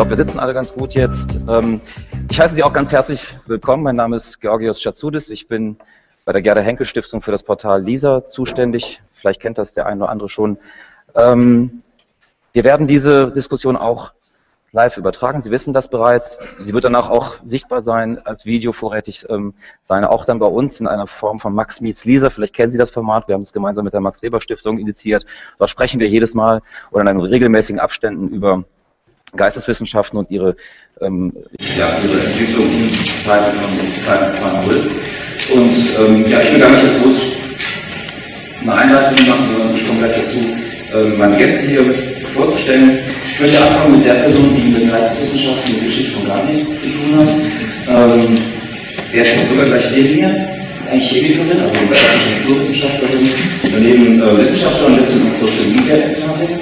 [0.00, 1.38] Glaube, wir sitzen alle ganz gut jetzt.
[1.46, 1.78] Ähm,
[2.30, 3.82] ich heiße Sie auch ganz herzlich willkommen.
[3.82, 5.28] Mein Name ist Georgios Schatzoudis.
[5.28, 5.76] Ich bin
[6.24, 9.02] bei der Gerda Henkel Stiftung für das Portal LISA zuständig.
[9.12, 10.56] Vielleicht kennt das der eine oder andere schon.
[11.14, 11.82] Ähm,
[12.54, 14.12] wir werden diese Diskussion auch
[14.72, 15.42] live übertragen.
[15.42, 16.38] Sie wissen das bereits.
[16.58, 20.80] Sie wird danach auch sichtbar sein, als Video vorrätig ähm, sein, auch dann bei uns
[20.80, 22.30] in einer Form von Max Meets Lisa.
[22.30, 23.28] Vielleicht kennen Sie das Format.
[23.28, 25.26] Wir haben es gemeinsam mit der Max Weber Stiftung initiiert.
[25.58, 28.64] Da sprechen wir jedes Mal oder in regelmäßigen Abständen über
[29.36, 30.56] Geisteswissenschaften und ihre,
[31.00, 31.32] ähm,
[31.78, 35.00] ja, ihre Entwicklungszeit von 1 2.0.
[35.54, 37.30] Und ähm, ja, ich will gar nicht das groß
[38.62, 40.40] eine Einleitung machen, sondern ich komme gleich dazu,
[40.94, 41.94] ähm, meine Gäste hier
[42.34, 42.98] vorzustellen.
[43.32, 46.74] Ich möchte anfangen mit der Person, die mit Geisteswissenschaften und Geschichte von gar nichts zu
[46.74, 47.28] tun hat.
[47.88, 48.38] Ähm,
[49.12, 50.48] Beatrice Bürger gleich neben mir,
[50.78, 51.80] ist eigentlich Chemikerin, also
[52.44, 53.28] Naturwissenschaftlerin,
[53.72, 56.58] daneben äh, Wissenschaftsjournalistin und Social Media Expertin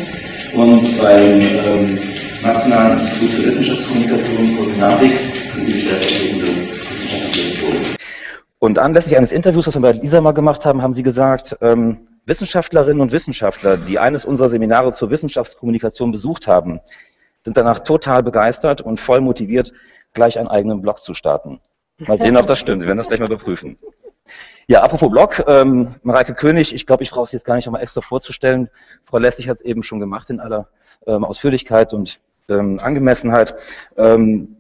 [0.55, 1.99] und beim ähm,
[2.43, 5.13] Nationalen Institut für Wissenschaftskommunikation, kurz NABIC,
[5.55, 6.79] sind Sie stellvertretende.
[8.61, 12.09] Und anlässlich eines Interviews, das wir bei Lisa mal gemacht haben, haben Sie gesagt, ähm,
[12.27, 16.81] Wissenschaftlerinnen und Wissenschaftler, die eines unserer Seminare zur Wissenschaftskommunikation besucht haben,
[17.45, 19.73] sind danach total begeistert und voll motiviert,
[20.13, 21.61] gleich einen eigenen Blog zu starten.
[22.07, 22.83] Mal sehen, ob das stimmt.
[22.83, 23.79] Wir werden das gleich mal überprüfen.
[24.67, 27.83] Ja, apropos Blog, ähm, Mareike König, ich glaube, ich brauche es jetzt gar nicht nochmal
[27.83, 28.69] extra vorzustellen.
[29.05, 30.69] Frau Lessig hat es eben schon gemacht in aller
[31.07, 33.55] ähm, Ausführlichkeit und ähm, Angemessenheit.
[33.97, 34.57] Ähm,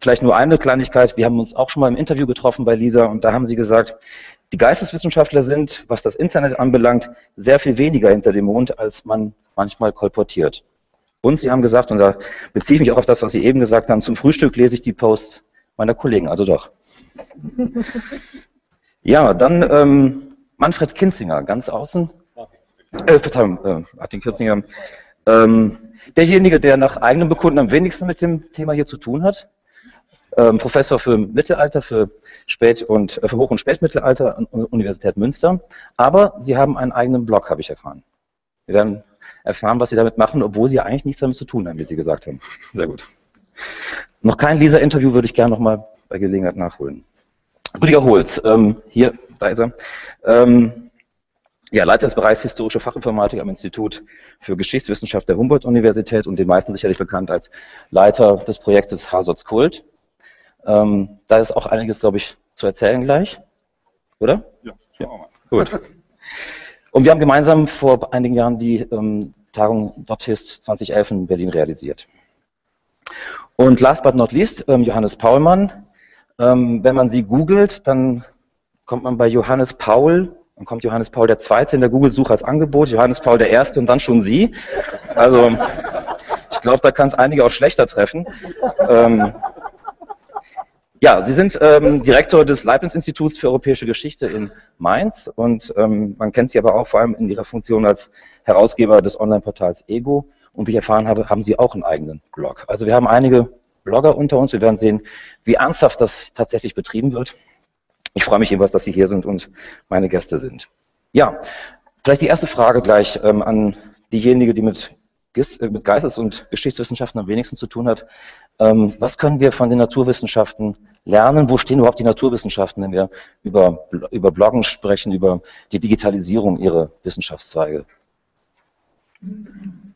[0.00, 1.16] vielleicht nur eine Kleinigkeit.
[1.16, 3.56] Wir haben uns auch schon mal im Interview getroffen bei Lisa und da haben sie
[3.56, 3.96] gesagt,
[4.52, 9.34] die Geisteswissenschaftler sind, was das Internet anbelangt, sehr viel weniger hinter dem Mond, als man
[9.54, 10.64] manchmal kolportiert.
[11.20, 12.16] Und sie haben gesagt, und da
[12.52, 14.80] beziehe ich mich auch auf das, was Sie eben gesagt haben, zum Frühstück lese ich
[14.80, 15.42] die Posts
[15.76, 16.70] meiner Kollegen, also doch.
[19.02, 22.10] Ja, dann ähm, Manfred Kinzinger, ganz außen.
[23.06, 24.62] Äh, Verzeihung, äh, Martin Kinzinger.
[25.26, 25.78] Ähm,
[26.16, 29.48] derjenige, der nach eigenem Bekunden am wenigsten mit dem Thema hier zu tun hat.
[30.36, 32.10] Ähm, Professor für Mittelalter, für
[32.46, 35.60] Spät- und äh, für Hoch- und Spätmittelalter an der Universität Münster.
[35.96, 38.04] Aber Sie haben einen eigenen Blog, habe ich erfahren.
[38.66, 39.02] Wir werden
[39.44, 41.96] erfahren, was Sie damit machen, obwohl Sie eigentlich nichts damit zu tun haben, wie Sie
[41.96, 42.40] gesagt haben.
[42.72, 43.04] Sehr gut.
[44.22, 47.04] Noch kein Leser-Interview würde ich gerne nochmal bei Gelegenheit nachholen.
[47.80, 49.72] Rüdiger Holz, ähm, hier, da ist er.
[50.24, 50.89] Ähm,
[51.72, 54.02] ja, Leiter des Bereichs Historische Fachinformatik am Institut
[54.40, 57.50] für Geschichtswissenschaft der Humboldt-Universität und den meisten sicherlich bekannt als
[57.90, 59.84] Leiter des Projektes Hasots Kult.
[60.66, 63.40] Ähm, da ist auch einiges, glaube ich, zu erzählen gleich,
[64.18, 64.44] oder?
[64.62, 65.08] Ja, ja.
[65.48, 65.80] Gut.
[66.92, 72.08] Und wir haben gemeinsam vor einigen Jahren die ähm, Tagung Dothist 2011 in Berlin realisiert.
[73.56, 75.86] Und last but not least, ähm, Johannes Paulmann.
[76.38, 78.24] Ähm, wenn man sie googelt, dann
[78.86, 81.36] kommt man bei Johannes Paul dann kommt Johannes Paul II.
[81.72, 83.78] in der Google-Suche als Angebot, Johannes Paul I.
[83.78, 84.54] und dann schon Sie.
[85.14, 85.56] Also
[86.50, 88.26] ich glaube, da kann es einige auch schlechter treffen.
[88.86, 89.32] Ähm,
[91.02, 96.30] Ja, Sie sind ähm, Direktor des Leibniz-Instituts für europäische Geschichte in Mainz und ähm, man
[96.30, 98.10] kennt Sie aber auch vor allem in Ihrer Funktion als
[98.42, 100.28] Herausgeber des Online-Portals Ego.
[100.52, 102.66] Und wie ich erfahren habe, haben Sie auch einen eigenen Blog.
[102.68, 103.48] Also wir haben einige
[103.82, 104.52] Blogger unter uns.
[104.52, 105.00] Wir werden sehen,
[105.42, 107.34] wie ernsthaft das tatsächlich betrieben wird.
[108.14, 109.50] Ich freue mich jedenfalls, dass Sie hier sind und
[109.88, 110.68] meine Gäste sind.
[111.12, 111.40] Ja,
[112.04, 113.76] vielleicht die erste Frage gleich ähm, an
[114.12, 114.96] diejenige, die mit
[115.36, 118.06] äh, mit Geistes- und Geschichtswissenschaften am wenigsten zu tun hat.
[118.58, 121.48] Ähm, was können wir von den Naturwissenschaften lernen?
[121.48, 123.10] Wo stehen überhaupt die Naturwissenschaften, wenn wir
[123.44, 125.40] über, über Bloggen sprechen, über
[125.70, 127.86] die Digitalisierung ihrer Wissenschaftszweige?
[129.20, 129.89] So.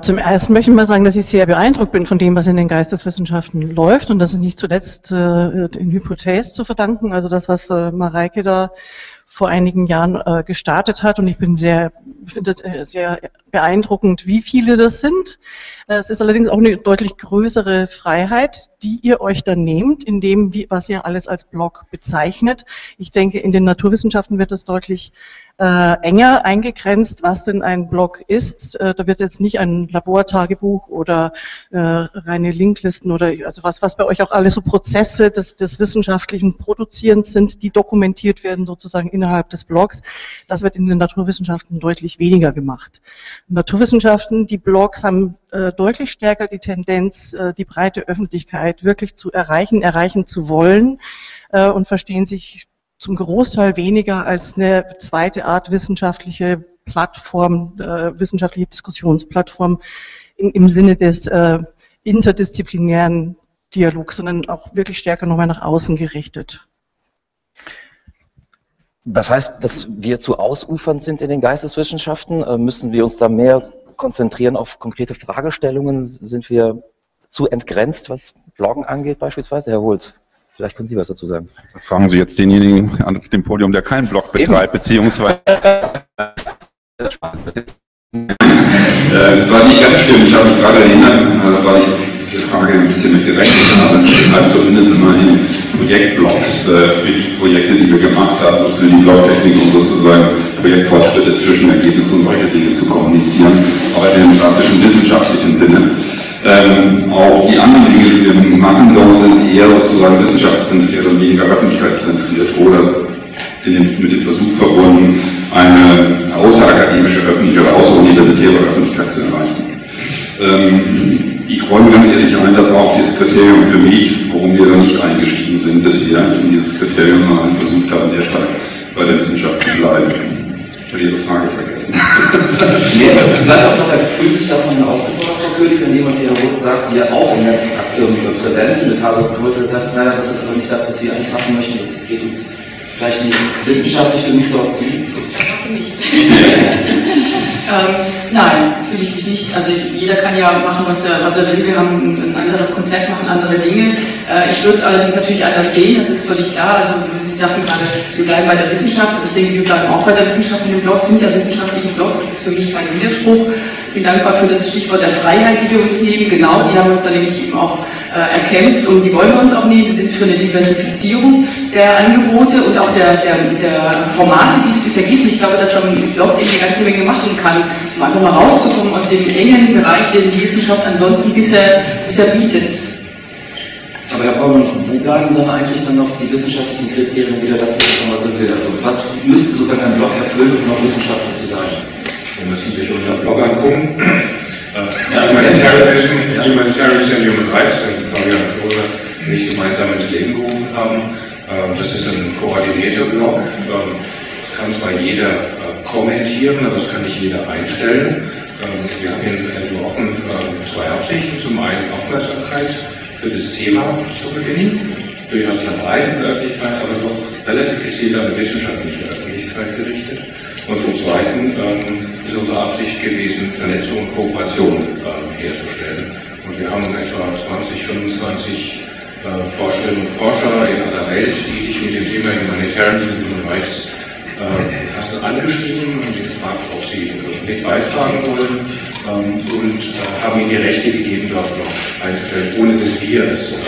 [0.00, 2.56] Zum ersten möchte ich mal sagen, dass ich sehr beeindruckt bin von dem, was in
[2.56, 4.10] den Geisteswissenschaften läuft.
[4.10, 7.12] Und das ist nicht zuletzt äh, in Hypothese zu verdanken.
[7.12, 8.72] Also das, was äh, Mareike da
[9.26, 11.18] vor einigen Jahren äh, gestartet hat.
[11.18, 11.92] Und ich bin sehr,
[12.26, 13.18] finde äh, sehr
[13.50, 15.38] beeindruckend, wie viele das sind.
[15.86, 20.52] Es ist allerdings auch eine deutlich größere Freiheit, die ihr euch dann nehmt, in dem,
[20.68, 22.64] was ihr alles als Blog bezeichnet.
[22.98, 25.12] Ich denke, in den Naturwissenschaften wird das deutlich
[25.62, 28.80] äh, enger eingegrenzt, was denn ein Blog ist.
[28.80, 31.32] Äh, da wird jetzt nicht ein Labortagebuch oder
[31.70, 35.78] äh, reine Linklisten oder also was, was bei euch auch alles so Prozesse des, des
[35.78, 40.02] wissenschaftlichen Produzierens sind, die dokumentiert werden sozusagen innerhalb des Blogs.
[40.48, 43.00] Das wird in den Naturwissenschaften deutlich weniger gemacht.
[43.46, 49.30] Naturwissenschaften, die Blogs haben äh, deutlich stärker die Tendenz, äh, die breite Öffentlichkeit wirklich zu
[49.30, 50.98] erreichen, erreichen zu wollen
[51.50, 52.66] äh, und verstehen sich
[53.02, 59.82] zum Großteil weniger als eine zweite Art wissenschaftliche Plattform, äh, wissenschaftliche Diskussionsplattform
[60.36, 61.58] in, im Sinne des äh,
[62.04, 63.34] interdisziplinären
[63.74, 66.68] Dialogs, sondern auch wirklich stärker nochmal nach außen gerichtet.
[69.04, 72.44] Das heißt, dass wir zu ausufernd sind in den Geisteswissenschaften?
[72.44, 76.04] Äh, müssen wir uns da mehr konzentrieren auf konkrete Fragestellungen?
[76.04, 76.84] Sind wir
[77.30, 79.72] zu entgrenzt, was Bloggen angeht beispielsweise?
[79.72, 80.14] Herr Holz,
[80.54, 81.48] vielleicht können Sie was dazu sagen.
[81.80, 84.72] Fragen Sie jetzt denjenigen an dem Podium, der keinen Blog betreibt, Eben.
[84.72, 85.40] beziehungsweise...
[89.12, 90.28] Äh, das war nicht ganz stimmt.
[90.28, 94.02] Ich habe mich gerade erinnert, also weil ich die Frage ein bisschen mit gerechnet habe.
[94.04, 95.40] Ich habe zumindest immerhin
[95.76, 101.36] Projektblogs äh, für die Projekte, die wir gemacht haben, für die Blogtechnik, um sozusagen Projektfortschritte,
[101.36, 103.64] Zwischenergebnisse und solche Dinge zu kommunizieren,
[103.96, 105.90] aber in dem klassischen wissenschaftlichen Sinne.
[106.44, 111.44] Ähm, auch die anderen Dinge, die wir machen, dort sind eher sozusagen wissenschaftszentriert und weniger
[111.44, 113.02] öffentlichkeitszentriert oder
[113.64, 115.20] mit dem Versuch verbunden,
[115.54, 119.62] eine außerakademische öffentliche oder außeruniversitäre Öffentlichkeit zu erreichen.
[120.40, 124.76] Ähm, ich räume ganz ehrlich ein, dass auch dieses Kriterium für mich, warum wir da
[124.76, 128.48] nicht eingestiegen sind, bisher in dieses Kriterium mal versucht haben, sehr stark
[128.96, 130.12] bei der Wissenschaft zu bleiben.
[130.86, 131.94] Ich habe Ihre Frage vergessen.
[132.98, 136.36] nee, es bleibt auch noch ein Gefühl sich davon ausgebracht, König, wenn jemand wie Herr
[136.36, 137.62] Roth sagt, ja auch im Netz
[137.98, 141.12] irgendwie präsent sind, mit Hasus Gröte sagt, naja, das ist aber nicht das, was wir
[141.12, 142.38] eigentlich machen möchten, das geht uns
[142.96, 144.84] vielleicht nicht wissenschaftlich genug dort zu.
[145.70, 145.92] Mich.
[147.72, 147.94] Ähm,
[148.32, 149.56] nein, fühle ich mich nicht.
[149.56, 151.64] Also jeder kann ja machen, was er, was er will.
[151.64, 153.96] Wir haben ein anderes Konzept, machen andere Dinge.
[154.28, 156.84] Äh, ich würde es allerdings natürlich anders sehen, das ist völlig klar.
[156.84, 157.80] Also Sie sagten gerade,
[158.14, 159.14] Sie bleiben bei der Wissenschaft.
[159.14, 160.66] Also ich denke, wir bleiben auch bei der Wissenschaft.
[160.66, 163.48] In den Blogs sind ja wissenschaftliche Blogs, das ist für mich kein Widerspruch.
[163.92, 166.30] Ich bin dankbar für das Stichwort der Freiheit, die wir uns nehmen.
[166.30, 167.76] Genau, die haben uns dann nämlich eben auch
[168.16, 169.92] äh, erkämpft und die wollen wir uns auch nehmen.
[169.92, 175.02] Sind für eine Diversifizierung der Angebote und auch der, der, der Formate, die es bisher
[175.02, 175.24] gibt.
[175.24, 177.64] Und ich glaube, dass man mit Blogs eben eine ganze Menge machen kann,
[177.94, 182.64] um einfach mal rauszukommen aus dem engen Bereich, den die Wissenschaft ansonsten bisher, bisher bietet.
[184.14, 187.68] Aber Herr Baumann, wo bleiben dann eigentlich dann noch die wissenschaftlichen Kriterien wieder das,
[188.10, 188.54] was er will?
[188.56, 191.92] Also was müsste sozusagen ein Blog erfüllen, um noch wissenschaftlich zu sein?
[192.42, 193.96] Wir müssen sich unseren Blog angucken.
[194.74, 198.82] Ja, Humanitarianism, Humanitarianism and Human Rights, den Fabian Klose
[199.28, 201.02] nicht gemeinsam ins Leben gerufen haben.
[201.46, 203.38] Uh, das ist ein koordinierter Blog.
[203.38, 203.94] Uh,
[204.42, 208.30] das kann zwar jeder äh, kommentieren, aber das kann nicht jeder einstellen.
[208.62, 210.16] Ähm, wir haben entworfen
[210.66, 211.40] zwei Absichten.
[211.40, 212.74] Zum einen Aufmerksamkeit
[213.20, 214.96] für das Thema zu gewinnen,
[215.30, 220.18] durchaus einer breiten Öffentlichkeit, aber doch relativ gezielt an eine wissenschaftliche Öffentlichkeit gerichtet.
[220.66, 226.16] Und zum Zweiten ähm, ist unsere Absicht gewesen, Vernetzung und Kooperation äh, herzustellen.
[226.46, 228.80] Und wir haben etwa 20, 25
[229.24, 233.88] äh, Forscherinnen und Forscher in aller Welt, die sich mit dem Thema Humanitarian Human Rights
[234.40, 237.12] äh, befassen, angeschrieben und sie gefragt, ob sie
[237.46, 238.60] mit beitragen wollen
[239.08, 243.52] ähm, und äh, haben ihnen die Rechte gegeben, dort noch einzustellen, ohne dass wir es
[243.52, 243.58] ähm,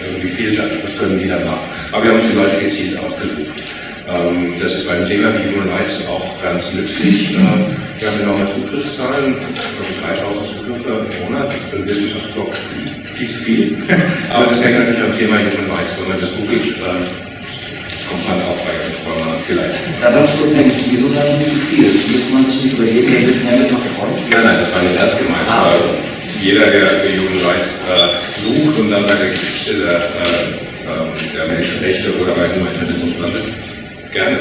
[0.00, 0.70] äh, irgendwie filtern.
[0.82, 1.68] Das können die dann machen.
[1.92, 3.77] Aber wir haben uns die Leute gezielt ausgesucht.
[4.08, 7.30] Ähm, das ist beim Thema wie Human Rights auch ganz nützlich.
[7.30, 12.54] Äh, wir haben enorme Zugriffszahlen, also 3000 Zugriffe im Monat für einen Wissenschaftsblog
[13.14, 13.76] viel zu viel.
[14.32, 15.96] Aber das hängt natürlich am Thema Human Rights.
[16.00, 17.04] Wenn man das googelt, äh,
[18.08, 19.76] kommt man auch bei Informer vielleicht.
[20.00, 21.84] Da darf ich kurz denken, wieso sagen Sie zu viel?
[21.92, 24.14] Müsste man sich nicht überlegen, ein bisschen mehr mit nach vorne?
[24.30, 25.48] Nein, nein, das war nicht ernst gemeint.
[25.50, 26.08] Ah, okay.
[26.40, 30.56] Jeder, der für Human Rights äh, sucht und dann bei der Geschichte der, äh,
[30.88, 33.44] äh, der Menschenrechte oder bei Humanitarismus landet,
[34.18, 34.38] gerne.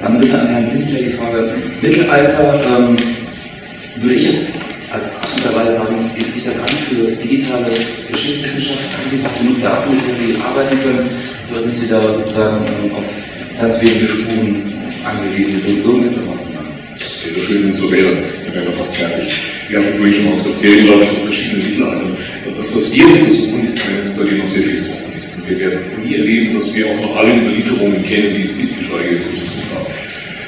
[0.00, 2.96] Dann bitte an Herrn Kinsler die Frage, Mittelalter, ähm,
[3.96, 4.52] würde ich es
[4.90, 7.70] als Abschnitterweise sagen, bietet sich das an für digitale
[8.10, 8.80] Geschichtswissenschaft?
[8.96, 11.10] Haben Sie noch genug Daten, mit denen Sie arbeiten können?
[11.50, 13.04] Oder sind Sie da sozusagen ähm, auf
[13.60, 14.72] ganz wenige Spuren
[15.04, 16.74] angewiesen, die irgendetwas machen?
[16.98, 18.08] Das wäre schön, wenn es so wäre.
[18.08, 19.42] Dann wären wir fast fertig.
[19.68, 22.16] Wir haben vorhin schon wir reden, glaube ich, von verschiedenen Mittelaltern.
[22.46, 25.09] Also das, was wir untersuchen, ist eines, bei dem noch sehr vieles offen
[25.50, 29.16] wir werden nie erleben, dass wir auch noch alle Überlieferungen kennen, die es gibt, geschweige
[29.16, 29.86] denn zu tun haben.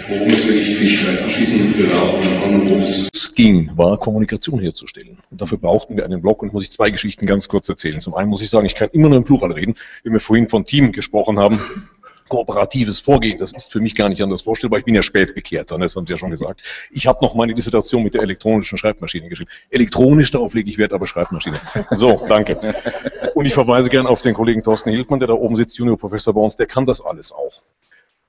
[0.09, 5.19] Worum es wirklich, ich vielleicht anschließend genau, worum es ging, war Kommunikation herzustellen.
[5.31, 8.01] Und dafür brauchten wir einen Blog und muss ich zwei Geschichten ganz kurz erzählen.
[8.01, 10.49] Zum einen muss ich sagen, ich kann immer nur im Plural reden, wenn wir vorhin
[10.49, 11.61] von Team gesprochen haben.
[12.29, 14.79] Kooperatives Vorgehen, das ist für mich gar nicht anders vorstellbar.
[14.79, 16.63] Ich bin ja spät bekehrt, das haben Sie ja schon gesagt.
[16.91, 19.51] Ich habe noch meine Dissertation mit der elektronischen Schreibmaschine geschrieben.
[19.71, 21.61] Elektronisch, darauf lege ich Wert, aber Schreibmaschine.
[21.91, 22.59] So, danke.
[23.35, 26.41] Und ich verweise gerne auf den Kollegen Thorsten Hildmann, der da oben sitzt, Juniorprofessor bei
[26.41, 27.63] uns, der kann das alles auch.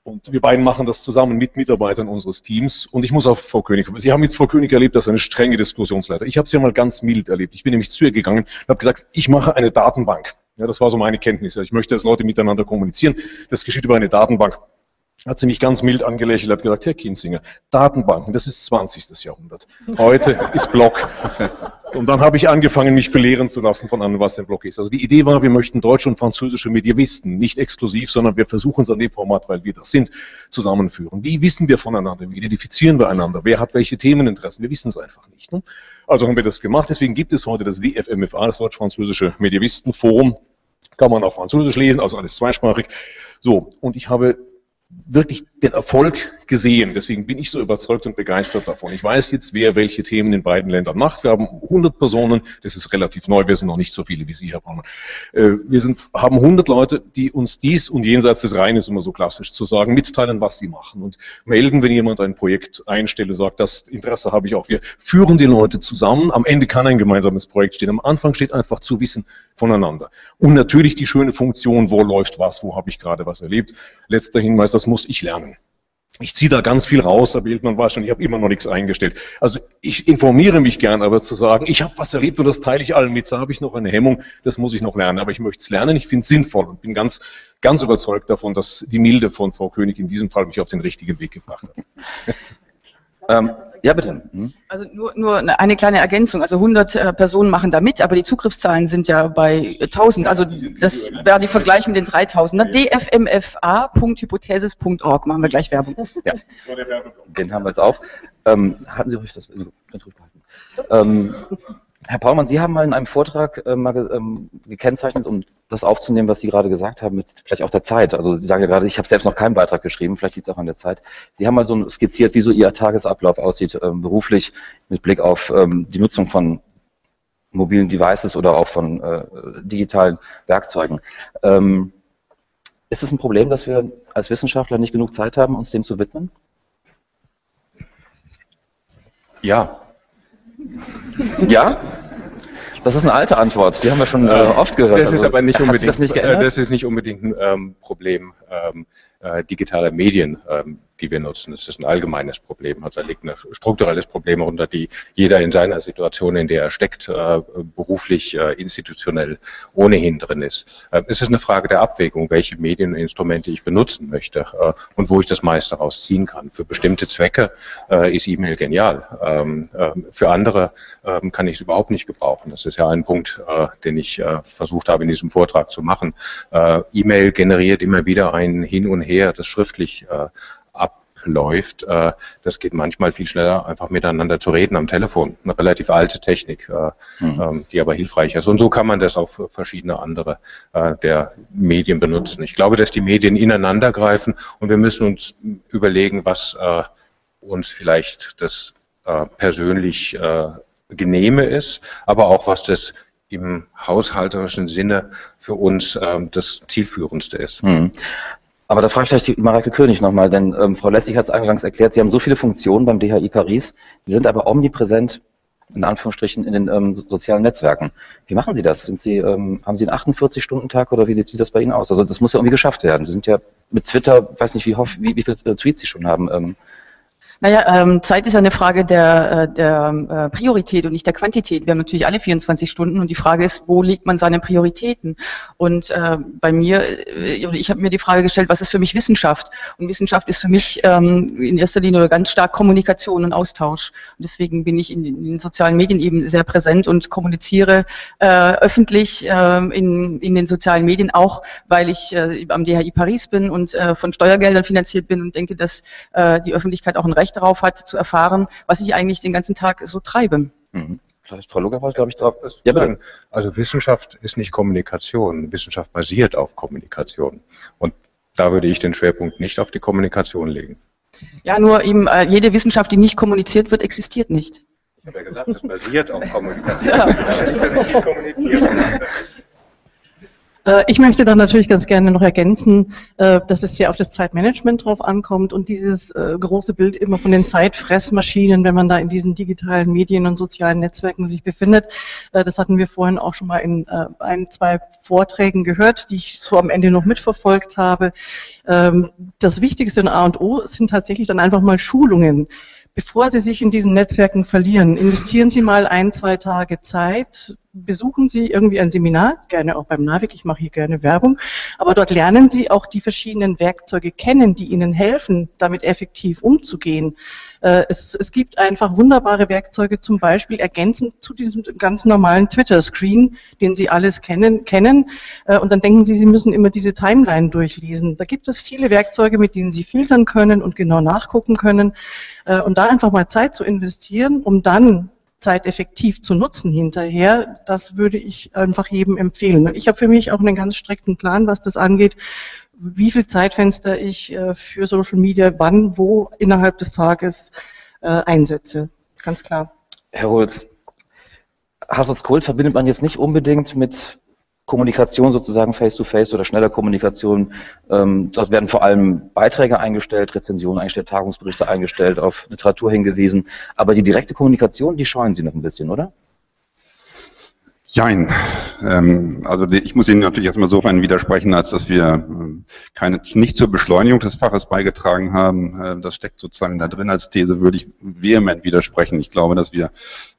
[0.04, 2.84] Und wir beiden machen das zusammen mit Mitarbeitern unseres Teams.
[2.84, 3.88] Und ich muss auf Frau König.
[3.96, 6.26] Sie haben jetzt Frau König erlebt als eine strenge Diskussionsleiter.
[6.26, 7.54] Ich habe sie mal ganz mild erlebt.
[7.54, 10.34] Ich bin nämlich zu ihr gegangen und habe gesagt, ich mache eine Datenbank.
[10.56, 11.56] Ja, das war so meine Kenntnis.
[11.56, 13.16] Ich möchte, dass Leute miteinander kommunizieren.
[13.50, 14.58] Das geschieht über eine Datenbank.
[15.26, 17.40] Hat sie mich ganz mild angelächelt, hat gesagt, Herr Kinzinger,
[17.70, 19.24] Datenbanken, das ist 20.
[19.24, 19.66] Jahrhundert.
[19.96, 21.08] Heute ist Block.
[21.94, 24.78] Und dann habe ich angefangen, mich belehren zu lassen von anderen, was ein Block ist.
[24.78, 28.82] Also die Idee war, wir möchten deutsche und französische Medievisten, nicht exklusiv, sondern wir versuchen
[28.82, 30.10] es an dem Format, weil wir das sind,
[30.50, 31.24] zusammenführen.
[31.24, 32.30] Wie wissen wir voneinander?
[32.30, 33.40] Wie identifizieren wir einander?
[33.44, 34.62] Wer hat welche Themeninteressen?
[34.62, 35.52] Wir wissen es einfach nicht.
[35.52, 35.62] Ne?
[36.06, 36.90] Also haben wir das gemacht.
[36.90, 40.36] Deswegen gibt es heute das DFMFA, das Deutsch-Französische Medievistenforum.
[40.98, 42.86] Kann man auf Französisch lesen, also alles zweisprachig.
[43.40, 44.36] So, und ich habe
[45.06, 46.94] wirklich den Erfolg gesehen.
[46.94, 48.92] Deswegen bin ich so überzeugt und begeistert davon.
[48.92, 51.24] Ich weiß jetzt, wer welche Themen in beiden Ländern macht.
[51.24, 54.32] Wir haben 100 Personen, das ist relativ neu, wir sind noch nicht so viele wie
[54.32, 54.84] Sie, Herr Baumann.
[55.32, 59.12] Äh, wir sind, haben 100 Leute, die uns dies und jenseits des Rheines, um so
[59.12, 63.36] klassisch zu sagen, mitteilen, was sie machen und melden, wenn jemand ein Projekt einstellt und
[63.36, 64.68] sagt, das Interesse habe ich auch.
[64.68, 66.30] Wir führen die Leute zusammen.
[66.32, 67.90] Am Ende kann ein gemeinsames Projekt stehen.
[67.90, 69.24] Am Anfang steht einfach zu wissen
[69.56, 70.10] voneinander.
[70.38, 73.74] Und natürlich die schöne Funktion, wo läuft was, wo habe ich gerade was erlebt.
[74.08, 75.56] Letzter Hinweis, das muss ich lernen.
[76.20, 78.68] Ich ziehe da ganz viel raus, aber Hildmann weiß schon, ich habe immer noch nichts
[78.68, 79.20] eingestellt.
[79.40, 82.84] Also ich informiere mich gern, aber zu sagen, ich habe was erlebt und das teile
[82.84, 85.18] ich allen mit, da habe ich noch eine Hemmung, das muss ich noch lernen.
[85.18, 87.20] Aber ich möchte es lernen, ich finde es sinnvoll und bin ganz,
[87.60, 90.80] ganz überzeugt davon, dass die Milde von Frau König in diesem Fall mich auf den
[90.80, 91.84] richtigen Weg gebracht hat.
[93.28, 93.50] Ähm,
[93.82, 94.22] ja, bitte.
[94.32, 94.54] Hm?
[94.68, 96.42] Also nur, nur eine kleine Ergänzung.
[96.42, 100.26] Also 100 äh, Personen machen da mit, aber die Zugriffszahlen sind ja bei 1000.
[100.26, 100.46] Also
[100.80, 102.74] das wäre die Vergleich mit den 3000.
[102.74, 105.96] dfmfa.hypothesis.org machen wir gleich Werbung.
[106.24, 106.34] Ja,
[107.26, 108.00] den haben wir jetzt auch.
[108.46, 110.40] Ähm, hatten Sie ruhig das ganz ruhig behalten.
[110.90, 111.34] Ähm,
[112.06, 116.28] Herr Paulmann, Sie haben mal in einem Vortrag äh, mal ähm, gekennzeichnet, um das aufzunehmen,
[116.28, 118.12] was Sie gerade gesagt haben, mit vielleicht auch der Zeit.
[118.12, 120.54] Also Sie sagen ja gerade, ich habe selbst noch keinen Beitrag geschrieben, vielleicht liegt es
[120.54, 121.02] auch an der Zeit.
[121.32, 124.52] Sie haben mal so skizziert, wie so Ihr Tagesablauf aussieht, ähm, beruflich
[124.88, 126.60] mit Blick auf ähm, die Nutzung von
[127.52, 129.24] mobilen Devices oder auch von äh,
[129.62, 131.00] digitalen Werkzeugen.
[131.42, 131.92] Ähm,
[132.90, 135.98] ist es ein Problem, dass wir als Wissenschaftler nicht genug Zeit haben, uns dem zu
[135.98, 136.30] widmen?
[139.40, 139.83] Ja,
[141.48, 141.80] Ja?
[142.84, 145.00] Das ist eine alte Antwort, die haben wir schon äh, oft gehört.
[145.00, 147.74] Das ist Also, aber nicht unbedingt, das nicht äh, das ist nicht unbedingt ein ähm,
[147.80, 148.86] Problem ähm,
[149.20, 151.52] äh, digitaler Medien, ähm, die wir nutzen.
[151.52, 152.84] Das ist ein allgemeines Problem.
[152.84, 156.70] Also da liegt ein strukturelles Problem unter, die jeder in seiner Situation, in der er
[156.70, 157.40] steckt, äh,
[157.76, 159.38] beruflich, äh, institutionell
[159.74, 160.86] ohnehin drin ist.
[160.90, 164.46] Äh, es ist eine Frage der Abwägung, welche Medien und Instrumente ich benutzen möchte
[164.96, 166.50] und wo ich das meiste rausziehen kann.
[166.50, 167.52] Für bestimmte Zwecke
[168.10, 169.06] ist E-Mail genial.
[169.22, 170.72] Ähm, äh, für andere
[171.04, 172.50] ähm, kann ich es überhaupt nicht gebrauchen.
[172.50, 173.40] Das ist ja ein Punkt,
[173.84, 176.14] den ich versucht habe in diesem Vortrag zu machen.
[176.52, 180.06] E-Mail generiert immer wieder ein Hin und Her, das schriftlich
[181.24, 181.82] abläuft.
[181.84, 182.12] Äh,
[182.42, 185.36] das geht manchmal viel schneller, einfach miteinander zu reden am Telefon.
[185.44, 186.90] Eine relativ alte Technik, äh,
[187.20, 187.40] Mhm.
[187.42, 188.46] ähm, die aber hilfreich ist.
[188.46, 190.38] Und so kann man das auf verschiedene andere
[190.72, 192.42] äh, der Medien benutzen.
[192.42, 195.34] Ich glaube, dass die Medien ineinander greifen und wir müssen uns
[195.68, 196.82] überlegen, was äh,
[197.40, 200.48] uns vielleicht das äh, persönlich äh,
[200.88, 202.94] genehme ist, aber auch was das
[203.28, 207.62] im haushalterischen Sinne für uns ähm, das zielführendste ist.
[207.62, 207.90] Hm.
[208.66, 211.30] Aber da frage ich gleich die Mareike König nochmal, denn ähm, Frau Lessig hat es
[211.30, 213.74] eingangs erklärt, Sie haben so viele Funktionen beim DHI Paris,
[214.06, 215.20] die sind aber omnipräsent,
[215.74, 217.90] in Anführungsstrichen, in den ähm, sozialen Netzwerken.
[218.26, 218.84] Wie machen Sie das?
[218.84, 221.90] Sind Sie, ähm, haben Sie einen 48-Stunden-Tag oder wie sieht das bei Ihnen aus?
[221.90, 223.04] Also das muss ja irgendwie geschafft werden.
[223.06, 223.38] Sie sind ja
[223.70, 226.56] mit Twitter, weiß nicht, wie, wie, wie viele äh, Tweets Sie schon haben, ähm,
[227.40, 231.66] naja, ähm, Zeit ist eine Frage der, äh, der äh, Priorität und nicht der Quantität.
[231.66, 235.16] Wir haben natürlich alle 24 Stunden und die Frage ist, wo legt man seine Prioritäten?
[235.56, 238.94] Und äh, bei mir, äh, ich habe mir die Frage gestellt, was ist für mich
[238.94, 239.48] Wissenschaft?
[239.78, 243.90] Und Wissenschaft ist für mich ähm, in erster Linie oder ganz stark Kommunikation und Austausch.
[244.18, 247.84] Und deswegen bin ich in, in den sozialen Medien eben sehr präsent und kommuniziere
[248.20, 253.26] äh, öffentlich äh, in, in den sozialen Medien auch, weil ich äh, am DHI Paris
[253.26, 257.12] bin und äh, von Steuergeldern finanziert bin und denke, dass äh, die Öffentlichkeit auch ein
[257.12, 260.50] Recht darauf hat, zu erfahren, was ich eigentlich den ganzen Tag so treibe.
[260.72, 261.00] Mhm.
[261.22, 262.34] Vielleicht Frau Luger glaube ich, drauf.
[262.64, 262.96] Ja,
[263.30, 265.50] also Wissenschaft ist nicht Kommunikation.
[265.52, 267.40] Wissenschaft basiert auf Kommunikation.
[267.78, 267.94] Und
[268.36, 270.78] da würde ich den Schwerpunkt nicht auf die Kommunikation legen.
[271.42, 274.64] Ja, nur eben äh, jede Wissenschaft, die nicht kommuniziert wird, existiert nicht.
[275.02, 276.98] Ich habe ja gesagt, es basiert auf Kommunikation.
[276.98, 277.06] Ja.
[277.06, 279.00] Das ist nicht, dass ich nicht kommuniziere.
[280.64, 284.10] Äh, ich möchte dann natürlich ganz gerne noch ergänzen, äh, dass es sehr auf das
[284.10, 288.96] Zeitmanagement drauf ankommt und dieses äh, große Bild immer von den Zeitfressmaschinen, wenn man da
[288.96, 291.86] in diesen digitalen Medien und sozialen Netzwerken sich befindet.
[292.32, 293.86] Das hatten wir vorhin auch schon mal in
[294.18, 298.12] ein, zwei Vorträgen gehört, die ich so am Ende noch mitverfolgt habe.
[298.66, 302.48] Ähm, das Wichtigste in A und O sind tatsächlich dann einfach mal Schulungen
[302.94, 308.28] bevor Sie sich in diesen Netzwerken verlieren, investieren Sie mal ein, zwei Tage Zeit, besuchen
[308.28, 311.38] Sie irgendwie ein Seminar, gerne auch beim NAVIC, ich mache hier gerne Werbung,
[311.78, 317.16] aber dort lernen Sie auch die verschiedenen Werkzeuge kennen, die Ihnen helfen, damit effektiv umzugehen.
[317.64, 323.38] Äh, es, es gibt einfach wunderbare Werkzeuge, zum Beispiel ergänzend zu diesem ganz normalen Twitter-Screen,
[323.62, 325.08] den Sie alles kennen, kennen.
[325.46, 328.18] Äh, und dann denken Sie, Sie müssen immer diese Timeline durchlesen.
[328.18, 331.94] Da gibt es viele Werkzeuge, mit denen Sie filtern können und genau nachgucken können.
[332.44, 337.60] Äh, und da einfach mal Zeit zu investieren, um dann Zeit effektiv zu nutzen hinterher,
[337.66, 339.74] das würde ich einfach jedem empfehlen.
[339.74, 342.16] Ich habe für mich auch einen ganz strikten Plan, was das angeht,
[342.78, 347.50] wie viel Zeitfenster ich äh, für Social Media wann, wo innerhalb des Tages
[348.00, 348.88] äh, einsetze.
[349.22, 349.72] Ganz klar.
[350.12, 350.66] Herr Holz,
[351.88, 354.18] Hass und Kult verbindet man jetzt nicht unbedingt mit
[354.66, 357.52] Kommunikation sozusagen face-to-face -face oder schneller Kommunikation.
[357.90, 363.48] Ähm, dort werden vor allem Beiträge eingestellt, Rezensionen eingestellt, Tagungsberichte eingestellt, auf Literatur hingewiesen.
[363.76, 366.12] Aber die direkte Kommunikation, die scheuen Sie noch ein bisschen, oder?
[367.86, 368.32] Jein.
[368.82, 373.56] Ähm, also ich muss Ihnen natürlich erstmal sofern widersprechen, als dass wir ähm, keine, nicht
[373.56, 375.80] zur Beschleunigung des Faches beigetragen haben.
[375.80, 379.20] Äh, das steckt sozusagen da drin als These, würde ich vehement widersprechen.
[379.20, 379.90] Ich glaube, dass wir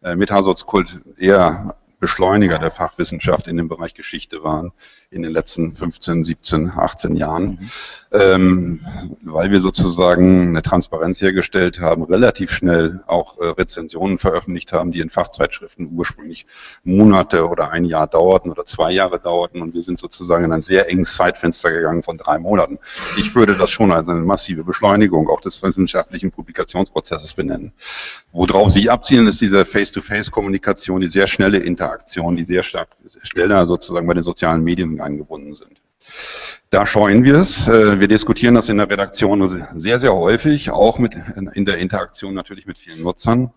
[0.01, 4.71] äh, mit Hasotskult eher Beschleuniger der Fachwissenschaft in dem Bereich Geschichte waren
[5.11, 7.69] in den letzten 15, 17, 18 Jahren, mhm.
[8.11, 8.79] ähm,
[9.23, 14.99] weil wir sozusagen eine Transparenz hergestellt haben, relativ schnell auch äh, Rezensionen veröffentlicht haben, die
[14.99, 16.45] in Fachzeitschriften ursprünglich
[16.83, 20.61] Monate oder ein Jahr dauerten oder zwei Jahre dauerten und wir sind sozusagen in ein
[20.61, 22.79] sehr enges Zeitfenster gegangen von drei Monaten.
[23.17, 27.73] Ich würde das schon als eine massive Beschleunigung auch des wissenschaftlichen Publikationsprozesses benennen.
[28.31, 32.89] Worauf Sie abzielen, ist diese Face-to-Face-Kommunikation, die sehr schnelle Interaktion, die sehr stark
[33.23, 35.81] schneller sozusagen bei den sozialen Medien eingebunden sind.
[36.69, 37.67] Da scheuen wir es.
[37.67, 41.15] Äh, wir diskutieren das in der Redaktion sehr, sehr häufig, auch mit,
[41.53, 43.51] in der Interaktion natürlich mit vielen Nutzern.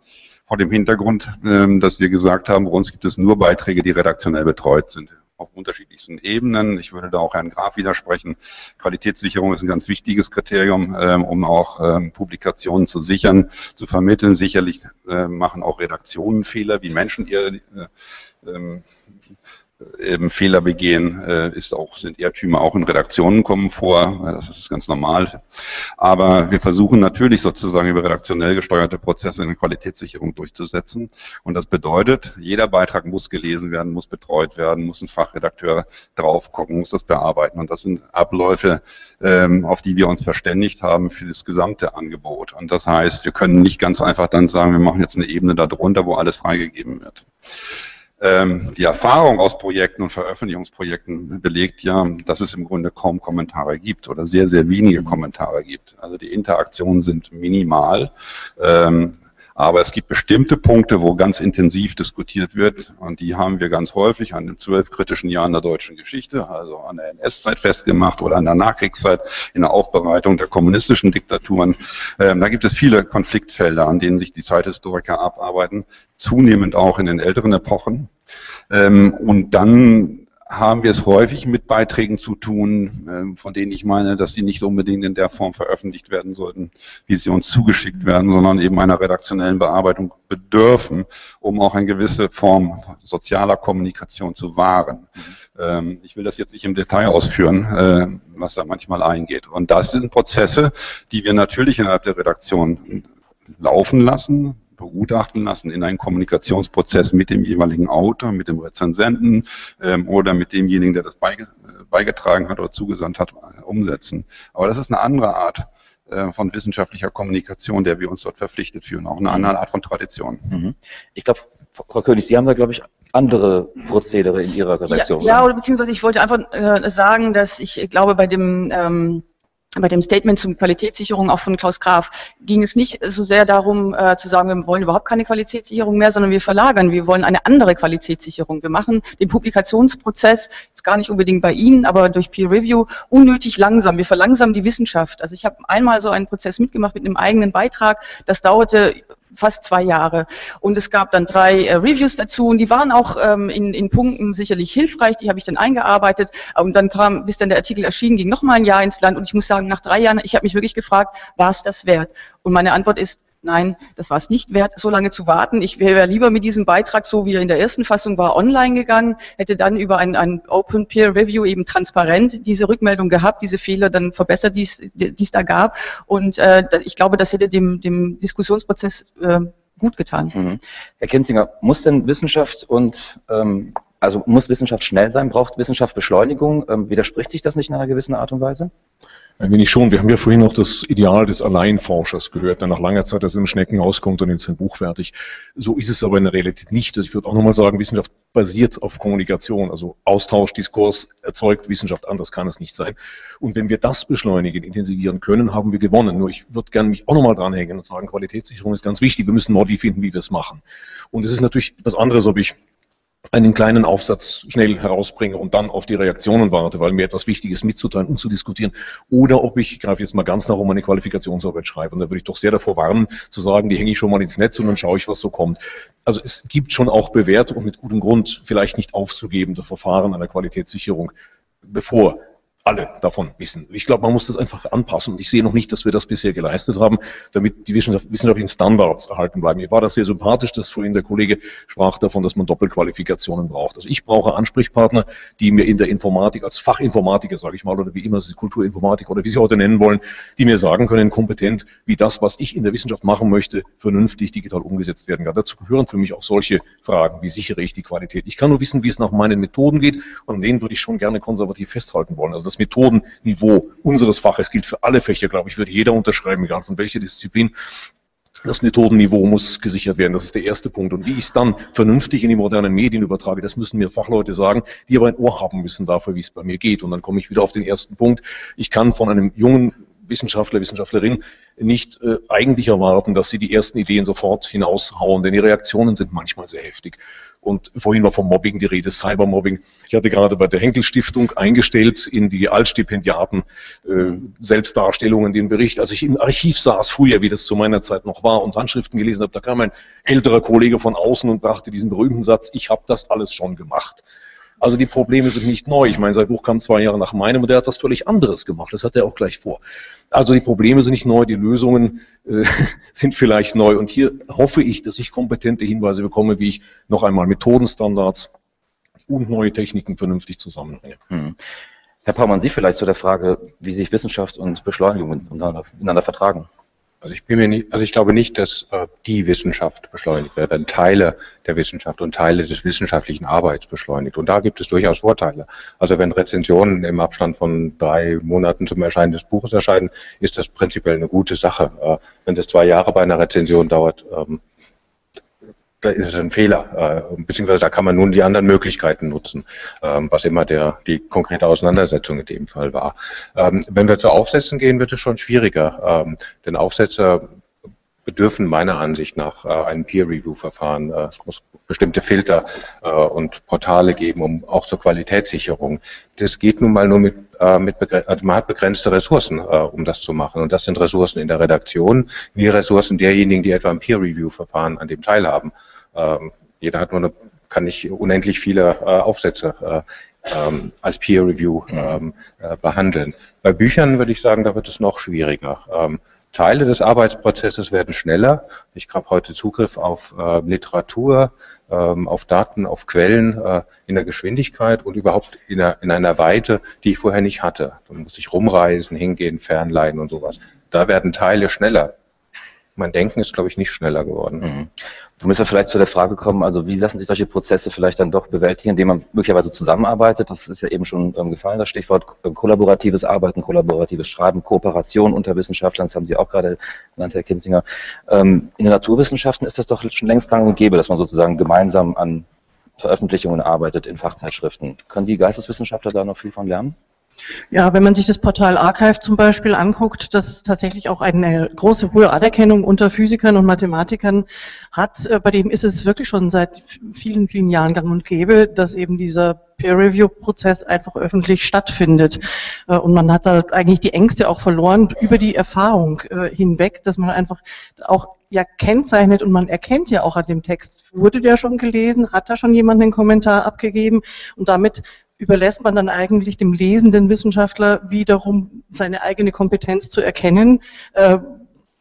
[0.46, 3.90] Vor dem Hintergrund, ähm, dass wir gesagt haben, bei uns gibt es nur Beiträge, die
[3.90, 6.79] redaktionell betreut sind auf unterschiedlichsten Ebenen.
[6.79, 8.37] Ich würde da auch Herrn Graf widersprechen.
[8.79, 14.35] Qualitätssicherung ist ein ganz wichtiges Kriterium, ähm, um auch ähm, Publikationen zu sichern, zu vermitteln.
[14.35, 17.61] Sicherlich äh, machen auch Redaktionen Fehler, wie Menschen ihre
[18.44, 18.81] äh,
[19.98, 24.68] eben Fehler begehen, äh, ist auch, sind Irrtümer auch in Redaktionen kommen vor, das ist
[24.68, 25.40] ganz normal.
[25.96, 31.10] Aber wir versuchen natürlich sozusagen über redaktionell gesteuerte Prozesse eine Qualitätssicherung durchzusetzen.
[31.44, 35.86] Und das bedeutet, jeder Beitrag muss gelesen werden, muss betreut werden, muss ein Fachredakteur
[36.16, 37.60] drauf gucken, muss das bearbeiten.
[37.60, 38.82] Und das sind Abläufe,
[39.22, 42.52] ähm, auf die wir uns verständigt haben für das gesamte Angebot.
[42.52, 45.54] Und das heißt, wir können nicht ganz einfach dann sagen, wir machen jetzt eine Ebene
[45.54, 47.24] darunter, wo alles freigegeben wird.
[48.20, 53.78] Ähm, die Erfahrung aus Projekten und Veröffentlichungsprojekten belegt ja, dass es im Grunde kaum Kommentare
[53.78, 55.96] gibt oder sehr, sehr wenige Kommentare gibt.
[56.00, 58.11] Also die Interaktionen sind minimal.
[58.61, 59.12] Ähm,
[59.58, 63.96] aber es gibt bestimmte Punkte, wo ganz intensiv diskutiert wird und die haben wir ganz
[63.96, 68.36] häufig an den zwölf kritischen Jahren der deutschen Geschichte, also an der NS-Zeit festgemacht oder
[68.36, 71.74] an der Nachkriegszeit in der Aufbereitung der kommunistischen Diktaturen.
[72.20, 77.06] Ähm, da gibt es viele Konfliktfelder, an denen sich die Zeithistoriker abarbeiten, zunehmend auch in
[77.06, 78.08] den älteren Epochen.
[78.70, 83.84] Ähm, und dann haben wir es häufig mit Beiträgen zu tun, ähm, von denen ich
[83.84, 86.70] meine, dass sie nicht unbedingt in der Form veröffentlicht werden sollten,
[87.06, 91.04] wie sie uns zugeschickt werden, sondern eben einer redaktionellen Bearbeitung bedürfen,
[91.40, 95.08] um auch eine gewisse Form sozialer Kommunikation zu wahren.
[95.58, 99.48] Ähm, ich will das jetzt nicht im Detail ausführen, äh, was da manchmal eingeht.
[99.48, 100.72] Und das sind Prozesse,
[101.12, 103.04] die wir natürlich innerhalb der Redaktion
[103.58, 109.42] laufen lassen, begutachten lassen in einen Kommunikationsprozess mit dem jeweiligen Autor, mit dem Rezensenten
[109.82, 114.24] ähm, oder mit demjenigen, der das beige, äh, beigetragen hat oder zugesandt hat, äh, umsetzen.
[114.54, 115.66] Aber das ist eine andere Art
[116.10, 119.82] äh, von wissenschaftlicher Kommunikation, der wir uns dort verpflichtet fühlen, auch eine andere Art von
[119.82, 120.38] Tradition.
[120.48, 120.74] Mhm.
[121.12, 125.20] Ich glaube, Frau König, Sie haben da, glaube ich, andere Prozedere in Ihrer Redaktion.
[125.20, 129.22] Ja, ja oder beziehungsweise ich wollte einfach äh, sagen, dass ich glaube, bei dem ähm,
[129.76, 133.94] bei dem Statement zum Qualitätssicherung auch von Klaus Graf ging es nicht so sehr darum
[133.94, 137.44] äh, zu sagen, wir wollen überhaupt keine Qualitätssicherung mehr, sondern wir verlagern, wir wollen eine
[137.44, 138.62] andere Qualitätssicherung.
[138.62, 143.59] Wir machen den Publikationsprozess, jetzt gar nicht unbedingt bei Ihnen, aber durch Peer Review, unnötig
[143.59, 143.98] langsam.
[143.98, 145.20] Wir verlangsamen die Wissenschaft.
[145.20, 148.02] Also ich habe einmal so einen Prozess mitgemacht mit einem eigenen Beitrag.
[148.24, 148.94] Das dauerte
[149.34, 150.26] fast zwei Jahre.
[150.60, 153.90] Und es gab dann drei äh, Reviews dazu und die waren auch ähm, in, in
[153.90, 156.30] Punkten sicherlich hilfreich, die habe ich dann eingearbeitet.
[156.56, 159.16] Und dann kam, bis dann der Artikel erschien, ging noch mal ein Jahr ins Land
[159.16, 161.86] und ich muss sagen, nach drei Jahren, ich habe mich wirklich gefragt, war es das
[161.86, 162.12] wert?
[162.42, 165.62] Und meine Antwort ist, Nein, das war es nicht wert, so lange zu warten.
[165.62, 168.74] Ich wäre lieber mit diesem Beitrag, so wie er in der ersten Fassung war, online
[168.74, 173.59] gegangen, hätte dann über ein, ein Open Peer Review eben transparent diese Rückmeldung gehabt, diese
[173.59, 175.77] Fehler dann verbessert, die es da gab.
[176.07, 179.40] Und äh, ich glaube, das hätte dem, dem Diskussionsprozess äh,
[179.79, 180.33] gut getan.
[180.35, 180.59] Mhm.
[180.98, 185.29] Herr Kinzinger, muss denn Wissenschaft und ähm, also muss Wissenschaft schnell sein?
[185.29, 186.64] Braucht Wissenschaft Beschleunigung?
[186.68, 188.70] Ähm, widerspricht sich das nicht in einer gewissen Art und Weise?
[189.40, 189.92] Ein wenig schon.
[189.92, 193.37] Wir haben ja vorhin noch das Ideal des Alleinforschers gehört, der nach langer Zeit aus
[193.37, 195.12] einem Schneckenhaus kommt und jetzt sein Buch fertig.
[195.55, 196.98] So ist es aber in der Realität nicht.
[196.98, 202.09] Also ich würde auch nochmal sagen, Wissenschaft basiert auf Kommunikation, also Austausch, Diskurs erzeugt Wissenschaft,
[202.09, 202.96] anders kann es nicht sein.
[203.38, 206.18] Und wenn wir das beschleunigen, intensivieren können, haben wir gewonnen.
[206.18, 209.27] Nur ich würde gerne mich auch nochmal dranhängen und sagen, Qualitätssicherung ist ganz wichtig.
[209.27, 210.62] Wir müssen Modi finden, wie wir es machen.
[211.12, 212.57] Und es ist natürlich was anderes, ob ich
[213.30, 217.64] einen kleinen Aufsatz schnell herausbringe und dann auf die Reaktionen warte, weil mir etwas Wichtiges
[217.64, 218.72] mitzuteilen und zu diskutieren.
[219.10, 221.94] Oder ob ich, greife jetzt mal ganz nach um eine Qualifikationsarbeit schreibe.
[221.94, 224.22] Und da würde ich doch sehr davor warnen, zu sagen, die hänge ich schon mal
[224.22, 225.58] ins Netz und dann schaue ich, was so kommt.
[226.04, 230.28] Also es gibt schon auch bewährt und mit gutem Grund vielleicht nicht aufzugebende Verfahren einer
[230.28, 231.12] Qualitätssicherung,
[231.62, 232.18] bevor
[232.68, 233.66] alle davon wissen.
[233.72, 235.14] Ich glaube, man muss das einfach anpassen.
[235.14, 236.98] Und ich sehe noch nicht, dass wir das bisher geleistet haben,
[237.33, 239.59] damit die wissenschaftlichen Standards erhalten bleiben.
[239.59, 243.76] Mir war das sehr sympathisch, dass vorhin der Kollege sprach davon, dass man Doppelqualifikationen braucht.
[243.76, 245.07] Also ich brauche Ansprechpartner,
[245.40, 249.09] die mir in der Informatik, als Fachinformatiker, sage ich mal, oder wie immer Sie Kulturinformatik
[249.09, 250.00] oder wie Sie heute nennen wollen,
[250.37, 254.33] die mir sagen können, kompetent, wie das, was ich in der Wissenschaft machen möchte, vernünftig
[254.33, 255.35] digital umgesetzt werden kann.
[255.35, 258.24] Dazu gehören für mich auch solche Fragen, wie sichere ich die Qualität.
[258.26, 260.81] Ich kann nur wissen, wie es nach meinen Methoden geht und an denen würde ich
[260.81, 262.35] schon gerne konservativ festhalten wollen.
[262.35, 266.62] Also das Methodenniveau unseres Faches gilt für alle Fächer, glaube ich, würde jeder unterschreiben, egal
[266.62, 267.50] von welcher Disziplin.
[268.44, 270.12] Das Methodenniveau muss gesichert werden.
[270.12, 270.92] Das ist der erste Punkt.
[270.92, 274.32] Und wie ich es dann vernünftig in die modernen Medien übertrage, das müssen mir Fachleute
[274.32, 276.84] sagen, die aber ein Ohr haben müssen dafür, wie es bei mir geht.
[276.84, 278.24] Und dann komme ich wieder auf den ersten Punkt.
[278.56, 279.74] Ich kann von einem jungen
[280.08, 281.22] Wissenschaftler, Wissenschaftlerin
[281.56, 286.12] nicht äh, eigentlich erwarten, dass sie die ersten Ideen sofort hinaushauen, denn die Reaktionen sind
[286.12, 286.98] manchmal sehr heftig.
[287.40, 289.60] Und vorhin war vom Mobbing die Rede, Cybermobbing.
[289.86, 293.44] Ich hatte gerade bei der Henkel Stiftung eingestellt in die Altstipendiaten
[293.88, 295.78] äh, Selbstdarstellungen den Bericht.
[295.78, 298.98] Als ich im Archiv saß, früher, wie das zu meiner Zeit noch war, und Handschriften
[298.98, 299.72] gelesen habe, da kam ein
[300.04, 304.02] älterer Kollege von außen und brachte diesen berühmten Satz, ich habe das alles schon gemacht.
[304.60, 305.86] Also die Probleme sind nicht neu.
[305.86, 308.44] Ich meine, sein Buch kam zwei Jahre nach meinem und der hat was völlig anderes
[308.44, 308.72] gemacht.
[308.72, 309.60] Das hat er auch gleich vor.
[310.10, 312.44] Also die Probleme sind nicht neu, die Lösungen äh,
[312.92, 313.78] sind vielleicht neu.
[313.78, 318.32] Und hier hoffe ich, dass ich kompetente Hinweise bekomme, wie ich noch einmal Methodenstandards
[319.06, 320.96] und neue Techniken vernünftig zusammenbringe.
[321.08, 321.36] Hm.
[322.02, 326.48] Herr Paumann, Sie vielleicht zu der Frage, wie sich Wissenschaft und Beschleunigung miteinander vertragen.
[327.00, 330.50] Also ich bin mir nicht, also ich glaube nicht, dass äh, die Wissenschaft beschleunigt wird,
[330.50, 334.18] werden Teile der Wissenschaft und Teile des wissenschaftlichen Arbeits beschleunigt.
[334.18, 335.46] Und da gibt es durchaus Vorteile.
[335.78, 340.48] Also wenn Rezensionen im Abstand von drei Monaten zum Erscheinen des Buches erscheinen, ist das
[340.48, 341.70] prinzipiell eine gute Sache.
[341.80, 344.40] Äh, wenn das zwei Jahre bei einer Rezension dauert, ähm,
[345.80, 349.44] da ist es ein Fehler, äh, beziehungsweise da kann man nun die anderen Möglichkeiten nutzen,
[349.82, 352.94] ähm, was immer der, die konkrete Auseinandersetzung in dem Fall war.
[353.36, 357.28] Ähm, wenn wir zu Aufsätzen gehen, wird es schon schwieriger, ähm, denn Aufsätze
[358.08, 360.90] bedürfen meiner Ansicht nach äh, ein Peer-Review-Verfahren.
[360.90, 362.46] Äh, es muss bestimmte Filter
[362.82, 365.80] äh, und Portale geben, um auch zur Qualitätssicherung.
[366.16, 369.84] Das geht nun mal nur mit, äh, mit also man hat begrenzte Ressourcen, äh, um
[369.84, 370.40] das zu machen.
[370.40, 374.88] Und das sind Ressourcen in der Redaktion, wie Ressourcen derjenigen, die etwa am Peer-Review-Verfahren an
[374.88, 375.52] dem teilhaben.
[375.94, 377.12] Ähm, jeder hat nur eine
[377.50, 379.84] kann nicht unendlich viele äh, Aufsätze
[380.24, 383.14] ähm, als Peer Review ähm, äh, behandeln.
[383.42, 385.64] Bei Büchern würde ich sagen, da wird es noch schwieriger.
[385.72, 385.98] Ähm,
[386.32, 388.46] Teile des Arbeitsprozesses werden schneller.
[388.74, 391.32] Ich habe heute Zugriff auf äh, Literatur,
[391.70, 396.18] ähm, auf Daten, auf Quellen äh, in der Geschwindigkeit und überhaupt in, der, in, einer
[396.18, 397.78] Weite, die ich vorher nicht hatte.
[397.88, 400.38] Da muss ich rumreisen, hingehen, fernleihen und sowas.
[400.70, 401.94] Da werden Teile schneller
[402.78, 404.40] mein Denken ist, glaube ich, nicht schneller geworden.
[404.40, 404.68] Mhm.
[405.18, 408.12] Du wir vielleicht zu der Frage kommen, also wie lassen sich solche Prozesse vielleicht dann
[408.12, 410.30] doch bewältigen, indem man möglicherweise zusammenarbeitet?
[410.30, 415.12] Das ist ja eben schon ähm, gefallen, das Stichwort äh, kollaboratives Arbeiten, kollaboratives Schreiben, Kooperation
[415.12, 416.56] unter Wissenschaftlern, das haben Sie auch gerade
[416.94, 417.64] genannt, Herr Kinzinger.
[418.08, 421.36] Ähm, in den Naturwissenschaften ist das doch schon längst gang und gäbe, dass man sozusagen
[421.36, 422.24] gemeinsam an
[422.76, 424.76] Veröffentlichungen arbeitet in Fachzeitschriften.
[424.88, 426.76] Können die Geisteswissenschaftler da noch viel von lernen?
[427.50, 431.92] Ja, wenn man sich das Portal Archive zum Beispiel anguckt, das tatsächlich auch eine große
[431.92, 434.24] hohe Anerkennung unter Physikern und Mathematikern
[434.72, 438.46] hat, äh, bei dem ist es wirklich schon seit vielen, vielen Jahren gang und gäbe,
[438.46, 442.20] dass eben dieser Peer-Review-Prozess einfach öffentlich stattfindet.
[442.68, 446.83] Äh, und man hat da eigentlich die Ängste auch verloren über die Erfahrung äh, hinweg,
[446.85, 447.40] dass man einfach
[447.85, 452.12] auch ja kennzeichnet und man erkennt ja auch an dem Text, wurde der schon gelesen,
[452.12, 454.02] hat da schon jemand einen Kommentar abgegeben?
[454.37, 454.83] Und damit
[455.18, 460.62] überlässt man dann eigentlich dem lesenden Wissenschaftler wiederum seine eigene Kompetenz zu erkennen.
[460.94, 461.18] Äh,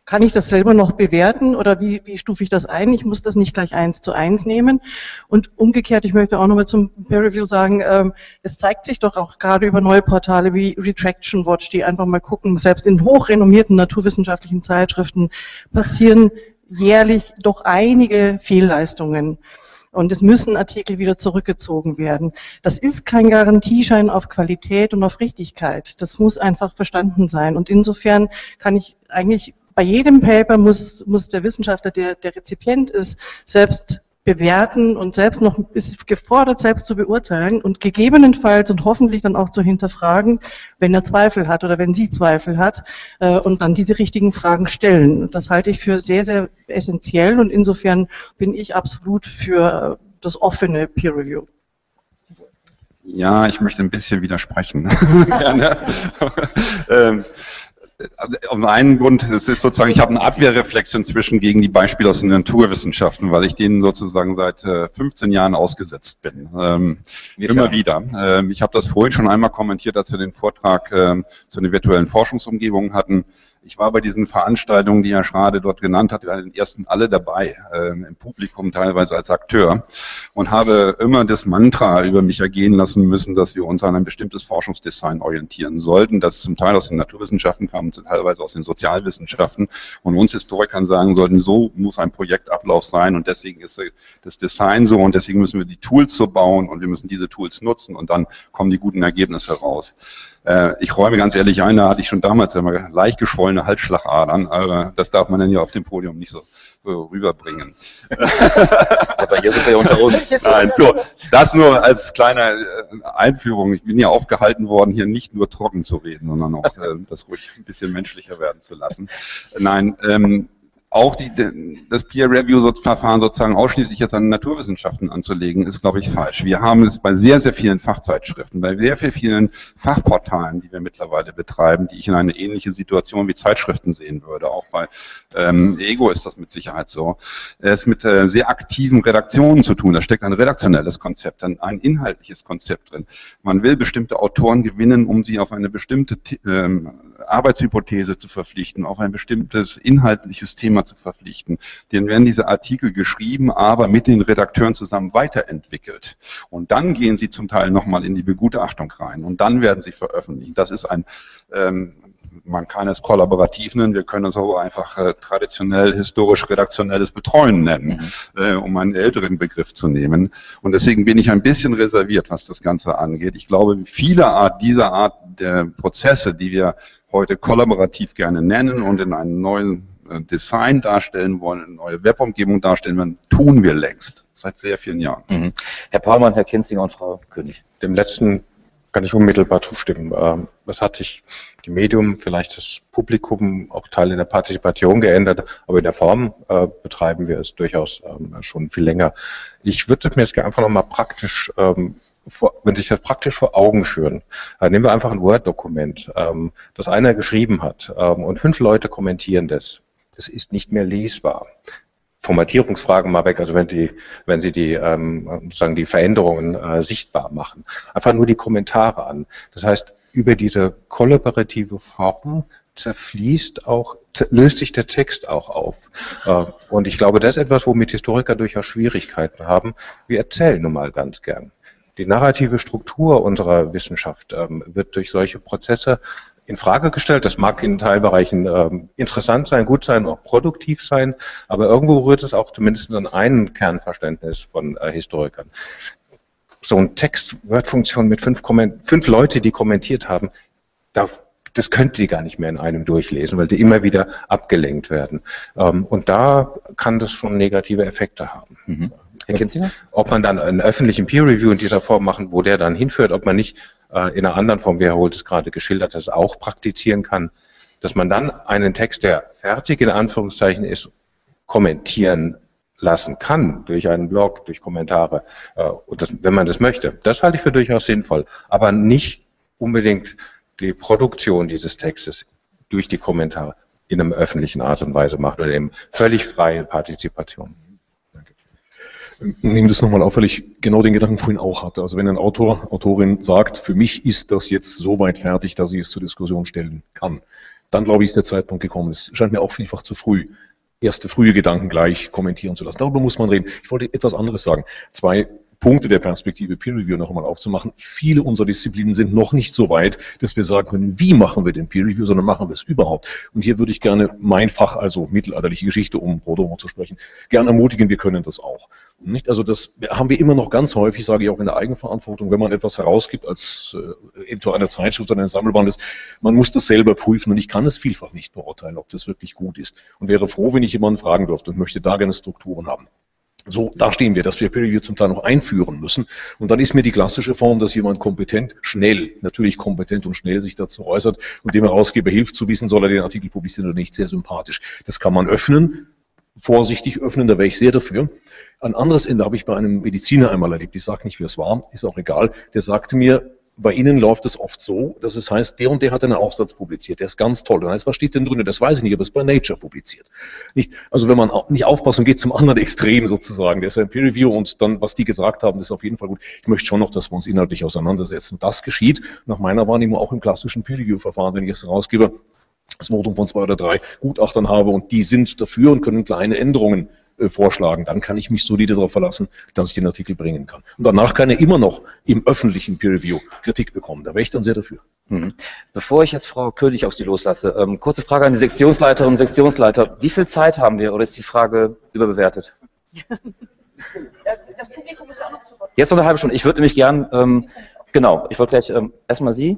[0.08, 2.93] kann ich das selber noch bewerten oder wie, wie stufe ich das ein?
[2.93, 4.80] Ich muss das nicht gleich eins zu eins nehmen.
[5.28, 9.17] Und umgekehrt, ich möchte auch nochmal zum Peer Review sagen, ähm, es zeigt sich doch
[9.17, 13.76] auch gerade über neue Portale wie Retraction Watch, die einfach mal gucken, selbst in hochrenommierten
[13.76, 15.30] naturwissenschaftlichen Zeitschriften
[15.73, 16.32] passieren
[16.69, 19.38] jährlich doch einige Fehlleistungen.
[19.91, 22.34] Und es müssen Artikel wieder zurückgezogen werden.
[22.62, 26.02] Das ist kein Garantieschein auf Qualität und auf Richtigkeit.
[26.02, 27.58] Das muss einfach verstanden sein.
[27.58, 32.89] Und insofern kann ich eigentlich bei jedem Paper muss, muss der Wissenschaftler, der der Rezipient
[32.89, 39.21] ist, selbst bewerten und selbst noch ist gefordert, selbst zu beurteilen und gegebenenfalls und hoffentlich
[39.21, 40.41] dann auch zu hinterfragen,
[40.79, 42.83] wenn er Zweifel hat oder wenn sie Zweifel hat
[43.21, 45.31] äh, und dann diese richtigen Fragen stellen.
[45.31, 50.87] Das halte ich für sehr, sehr essentiell und insofern bin ich absolut für das offene
[50.87, 51.43] Peer Review.
[53.03, 54.89] Ja, ich möchte ein bisschen widersprechen.
[56.89, 57.23] ähm,
[58.51, 62.19] um einen Grund, es ist sozusagen, ich habe eine Abwehrreflex inzwischen gegen die Beispiele aus
[62.19, 66.47] den Naturwissenschaften, weil ich denen sozusagen seit 15 äh, Jahren ausgesetzt bin.
[66.55, 66.99] Ähm,
[67.38, 68.03] immer wieder.
[68.15, 71.71] Ähm, ich habe das vorhin schon einmal kommentiert, als wir den Vortrag ähm, zu den
[71.71, 73.25] virtuellen Forschungsumgebungen hatten.
[73.67, 77.10] Ich war bei diesen Veranstaltungen, die Herr Schrade dort genannt hat, bei den ersten alle
[77.10, 79.84] dabei, äh, im Publikum teilweise als Akteur
[80.34, 84.06] und habe immer das Mantra über mich ergehen lassen müssen, dass wir uns an ein
[84.06, 89.67] bestimmtes Forschungsdesign orientieren sollten, das zum Teil aus den Naturwissenschaften kam, teilweise aus den Sozialwissenschaften
[90.01, 93.82] und uns Historikern sagen sollten, so muss ein Projektablauf sein und deswegen ist
[94.21, 97.27] das Design so und deswegen müssen wir die Tools so bauen und wir müssen diese
[97.27, 99.93] Tools nutzen und dann kommen die guten Ergebnisse raus.
[100.47, 104.47] Äh, ich räume ganz ehrlich ein, da hatte ich schon damals immer leicht geschwollene Halsschlagadern,
[104.47, 106.43] aber das darf man dann ja auf dem Podium nicht so
[106.86, 107.75] rüberbringen.
[109.17, 110.31] aber hier sind wir ja unter uns.
[110.43, 110.95] Nein, so,
[111.31, 113.73] das nur als kleine äh, Einführung.
[113.73, 117.27] Ich bin ja aufgehalten worden, hier nicht nur trocken zu reden, sondern auch äh, das
[117.27, 119.10] ruhig ein bisschen menschlicher werden zu lassen.
[119.60, 120.47] Nein, ähm,
[120.89, 121.30] auch die,
[121.89, 126.45] das Peer-Review-Verfahren sozusagen ausschließlich jetzt an Naturwissenschaften anzulegen, ist, glaube ich, falsch.
[126.45, 130.80] Wir haben es bei sehr, sehr vielen Fachzeitschriften, bei sehr, sehr vielen Fachportalen, die wir
[130.80, 134.50] mittlerweile betreiben, die ich in eine ähnliche Situation wie Zeitschriften sehen würde.
[134.50, 134.88] Auch bei
[135.36, 137.17] ähm, Ego ist das mit Sicherheit so.
[137.60, 139.91] Es mit äh, sehr aktiven Redaktionen zu tun.
[139.91, 143.06] Da steckt ein redaktionelles Konzept, ein, ein inhaltliches Konzept drin.
[143.43, 146.91] Man will bestimmte Autoren gewinnen, um sie auf eine bestimmte ähm,
[147.28, 151.57] Arbeitshypothese zu verpflichten, auf ein bestimmtes inhaltliches Thema zu verpflichten.
[151.91, 156.17] Dann werden diese Artikel geschrieben, aber mit den Redakteuren zusammen weiterentwickelt.
[156.49, 159.91] Und dann gehen sie zum Teil nochmal in die Begutachtung rein und dann werden sie
[159.91, 160.57] veröffentlicht.
[160.57, 161.05] Das ist ein,
[161.53, 161.95] ähm,
[162.43, 167.63] man kann es kollaborativ nennen, wir können es auch einfach äh, traditionell, historisch, redaktionelles Betreuen
[167.63, 168.41] nennen, mhm.
[168.41, 170.31] äh, um einen älteren Begriff zu nehmen.
[170.61, 173.35] Und deswegen bin ich ein bisschen reserviert, was das Ganze angeht.
[173.35, 176.75] Ich glaube, viele Art dieser Art der Prozesse, die wir
[177.11, 179.87] heute kollaborativ gerne nennen und in einem neuen
[180.22, 185.24] Design darstellen wollen, eine neue Webumgebung darstellen wollen, tun wir längst, seit sehr vielen Jahren.
[185.30, 185.54] Mhm.
[185.91, 187.63] Herr Paulmann, Herr Kinzinger und Frau König.
[187.82, 188.43] Dem letzten
[188.91, 190.12] kann ich unmittelbar zustimmen.
[190.17, 191.24] Ähm, es hat sich
[191.65, 196.67] die Medium, vielleicht das Publikum, auch Teile der Partizipation geändert, aber in der Form äh,
[196.84, 199.13] betreiben wir es durchaus ähm, schon viel länger.
[199.62, 201.96] Ich würde mir jetzt einfach nochmal praktisch ähm,
[202.63, 204.22] wenn Sie sich das praktisch vor Augen führen,
[204.60, 208.89] äh, nehmen wir einfach ein Word-Dokument, ähm, das einer geschrieben hat ähm, und fünf Leute
[208.89, 209.82] kommentieren das.
[210.17, 211.47] Das ist nicht mehr lesbar
[212.27, 213.91] Formatierungsfragen mal weg, also wenn die,
[214.25, 217.63] wenn Sie die ähm, sozusagen die Veränderungen äh, sichtbar machen.
[217.93, 219.27] Einfach nur die Kommentare an.
[219.53, 222.43] Das heißt, über diese kollaborative Form
[222.75, 223.97] zerfließt auch,
[224.30, 225.89] löst sich der Text auch auf.
[226.25, 229.73] Äh, und ich glaube, das ist etwas, womit Historiker durchaus Schwierigkeiten haben.
[230.08, 231.51] Wir erzählen nun mal ganz gern.
[231.97, 235.99] Die narrative Struktur unserer Wissenschaft ähm, wird durch solche Prozesse
[236.47, 237.25] in Frage gestellt.
[237.25, 241.13] Das mag in Teilbereichen ähm, interessant sein, gut sein, auch produktiv sein,
[241.47, 245.51] aber irgendwo rührt es auch zumindest an ein Kernverständnis von äh, Historikern.
[246.62, 248.41] So ein Text-Word-Funktion mit fünf,
[248.83, 250.29] fünf Leute, die kommentiert haben,
[250.93, 251.10] da,
[251.53, 255.21] das könnt ihr gar nicht mehr in einem durchlesen, weil die immer wieder abgelenkt werden.
[255.57, 258.57] Ähm, und da kann das schon negative Effekte haben.
[258.65, 258.91] Mhm.
[259.27, 259.71] Herr Kinzinger?
[259.91, 263.12] Ob man dann einen öffentlichen Peer Review in dieser Form machen, wo der dann hinführt,
[263.12, 263.57] ob man nicht
[263.91, 267.32] äh, in einer anderen Form, wie Herr Holt es gerade geschildert hat, auch praktizieren kann,
[267.82, 270.89] dass man dann einen Text, der fertig in Anführungszeichen ist,
[271.45, 272.38] kommentieren
[272.80, 275.23] lassen kann durch einen Blog, durch Kommentare,
[275.56, 277.00] äh, das, wenn man das möchte.
[277.04, 279.26] Das halte ich für durchaus sinnvoll, aber nicht
[279.58, 280.15] unbedingt
[280.60, 282.26] die Produktion dieses Textes
[282.69, 283.56] durch die Kommentare
[283.88, 287.56] in einem öffentlichen Art und Weise macht oder eben völlig freie Partizipation
[289.19, 291.82] nehme das nochmal auf, weil ich genau den Gedanken vorhin auch hatte.
[291.82, 295.73] Also wenn ein Autor, Autorin sagt, für mich ist das jetzt so weit fertig, dass
[295.73, 297.21] ich es zur Diskussion stellen kann,
[297.69, 298.89] dann glaube ich, ist der Zeitpunkt gekommen.
[298.89, 300.27] Es scheint mir auch vielfach zu früh,
[300.82, 302.77] erste frühe Gedanken gleich kommentieren zu lassen.
[302.77, 303.47] Darüber muss man reden.
[303.63, 304.63] Ich wollte etwas anderes sagen.
[304.93, 305.27] Zwei
[305.60, 307.74] Punkte der Perspektive Peer Review noch einmal aufzumachen.
[307.76, 311.54] Viele unserer Disziplinen sind noch nicht so weit, dass wir sagen können, wie machen wir
[311.54, 313.30] den Peer Review, sondern machen wir es überhaupt.
[313.34, 316.98] Und hier würde ich gerne mein Fach, also mittelalterliche Geschichte, um Rodomo zu sprechen,
[317.30, 318.70] gerne ermutigen, wir können das auch.
[319.00, 319.30] Nicht?
[319.30, 322.39] Also das haben wir immer noch ganz häufig, sage ich auch in der Eigenverantwortung, wenn
[322.39, 325.78] man etwas herausgibt als äh, Editor einer Zeitschrift oder eines Sammelbandes,
[326.22, 329.36] man muss das selber prüfen und ich kann es vielfach nicht beurteilen, ob das wirklich
[329.36, 329.82] gut ist.
[330.00, 332.88] Und wäre froh, wenn ich jemanden fragen dürfte und möchte da gerne Strukturen haben.
[333.47, 336.05] So, da stehen wir, dass wir Peer Review zum Teil noch einführen müssen.
[336.38, 340.41] Und dann ist mir die klassische Form, dass jemand kompetent, schnell, natürlich kompetent und schnell
[340.41, 343.79] sich dazu äußert und dem Herausgeber hilft zu wissen, soll er den Artikel publizieren oder
[343.79, 344.81] nicht, sehr sympathisch.
[344.86, 345.88] Das kann man öffnen,
[346.38, 348.10] vorsichtig öffnen, da wäre ich sehr dafür.
[348.60, 351.38] An anderes Ende habe ich bei einem Mediziner einmal erlebt, ich sage nicht, wer es
[351.38, 355.32] war, ist auch egal, der sagte mir, bei Ihnen läuft es oft so, dass es
[355.32, 357.60] heißt, der und der hat einen Aufsatz publiziert, der ist ganz toll.
[357.60, 358.43] Dann heißt, was steht denn drin?
[358.46, 360.08] Das weiß ich nicht, aber es ist bei Nature publiziert.
[360.54, 363.89] Nicht, also wenn man nicht aufpasst und geht zum anderen Extrem sozusagen, der ist ein
[363.89, 366.20] Peer Review und dann, was die gesagt haben, das ist auf jeden Fall gut.
[366.41, 368.38] Ich möchte schon noch, dass wir uns inhaltlich auseinandersetzen.
[368.39, 372.13] Das geschieht nach meiner Wahrnehmung auch im klassischen Peer Review Verfahren, wenn ich es herausgebe,
[372.78, 376.38] das Votum von zwei oder drei Gutachtern habe und die sind dafür und können kleine
[376.38, 380.45] Änderungen äh, vorschlagen, dann kann ich mich solide darauf verlassen, dass ich den Artikel bringen
[380.45, 380.63] kann.
[380.77, 384.03] Und danach kann er immer noch im öffentlichen Peer Review Kritik bekommen.
[384.03, 384.80] Da wäre ich dann sehr dafür.
[385.10, 385.34] Mhm.
[385.73, 389.17] Bevor ich jetzt Frau König auf Sie loslasse, ähm, kurze Frage an die Sektionsleiterinnen und
[389.17, 389.97] Sektionsleiter.
[389.99, 392.53] Wie viel Zeit haben wir oder ist die Frage überbewertet?
[394.58, 395.71] Das Publikum ist auch noch zu Wort.
[395.75, 396.36] Jetzt noch eine halbe Stunde.
[396.36, 397.49] Ich würde nämlich gern, ähm,
[397.93, 399.58] genau, ich wollte gleich ähm, erstmal Sie,